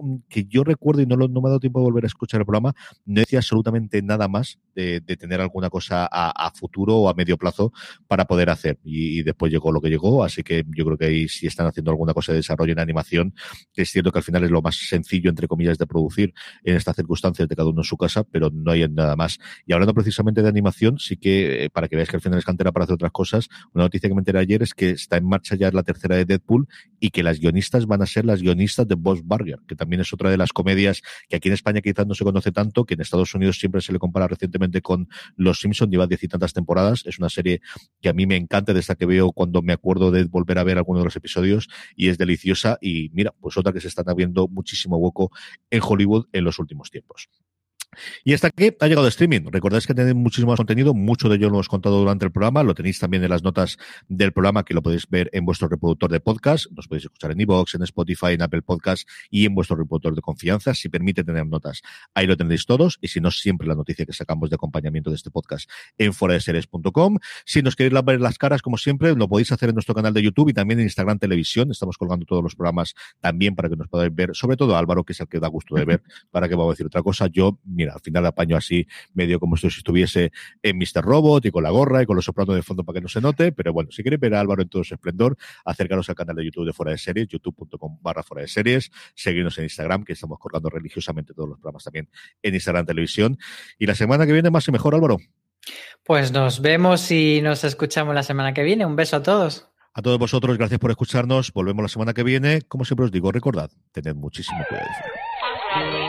[0.49, 2.73] yo recuerdo y no me ha dado tiempo de volver a escuchar el programa,
[3.05, 7.13] no decía absolutamente nada más de, de tener alguna cosa a, a futuro o a
[7.13, 7.71] medio plazo
[8.07, 8.79] para poder hacer.
[8.83, 11.91] Y, después llegó lo que llegó, así que yo creo que ahí si están haciendo
[11.91, 13.33] alguna cosa de desarrollo en animación,
[13.75, 16.33] es cierto que al final es lo más sencillo, entre comillas, de producir
[16.63, 19.39] en estas circunstancias de cada uno en su casa, pero no hay nada más.
[19.65, 22.45] Y hablando precisamente de animación, sí que eh, para que veáis que al final es
[22.45, 25.27] cantera para hacer otras cosas, una noticia que me enteré ayer es que está en
[25.27, 26.67] marcha ya la tercera de Deadpool
[26.99, 30.13] y que las guionistas van a ser las guionistas de Boss Burger, que también es
[30.13, 33.01] otra de las comedias que aquí en España quizás no se conoce tanto, que en
[33.01, 37.03] Estados Unidos siempre se le compara recientemente con Los Simpson lleva veintitantas temporadas.
[37.05, 37.61] Es una serie
[38.01, 40.77] que a mí me encanta desde que veo cuando me acuerdo de volver a ver
[40.77, 42.77] alguno de los episodios y es deliciosa.
[42.81, 45.31] Y mira, pues otra que se está abriendo muchísimo hueco
[45.69, 47.29] en Hollywood en los últimos tiempos.
[48.23, 49.41] Y hasta aquí ha llegado streaming.
[49.51, 52.63] Recordáis que tenéis muchísimo más contenido, mucho de ello lo hemos contado durante el programa,
[52.63, 53.77] lo tenéis también en las notas
[54.07, 57.41] del programa que lo podéis ver en vuestro reproductor de podcast, nos podéis escuchar en
[57.41, 61.45] iVoox, en Spotify, en Apple Podcast y en vuestro reproductor de confianza, si permite tener
[61.45, 61.81] notas.
[62.13, 65.15] Ahí lo tendréis todos y si no, siempre la noticia que sacamos de acompañamiento de
[65.15, 67.17] este podcast en foradeseries.com.
[67.45, 70.21] Si nos queréis ver las caras, como siempre, lo podéis hacer en nuestro canal de
[70.21, 71.71] YouTube y también en Instagram Televisión.
[71.71, 75.13] Estamos colgando todos los programas también para que nos podáis ver, sobre todo Álvaro, que
[75.13, 77.27] es el que da gusto de ver, para que vamos a decir otra cosa.
[77.27, 81.01] Yo, mira, al final apaño así medio como si estuviese en Mr.
[81.01, 83.21] Robot y con la gorra y con los sopranos de fondo para que no se
[83.21, 86.35] note, pero bueno, si queréis ver a Álvaro en todo su esplendor, acercaros al canal
[86.35, 90.13] de YouTube de Fuera de Series, youtube.com barra Fuera de Series, seguirnos en Instagram, que
[90.13, 92.09] estamos colgando religiosamente todos los programas también
[92.43, 93.37] en Instagram Televisión.
[93.77, 95.17] Y la semana que viene más y mejor, Álvaro.
[96.03, 98.85] Pues nos vemos y nos escuchamos la semana que viene.
[98.85, 99.69] Un beso a todos.
[99.93, 101.51] A todos vosotros, gracias por escucharnos.
[101.51, 102.61] Volvemos la semana que viene.
[102.61, 106.08] Como siempre os digo, recordad, tened muchísimo cuidado.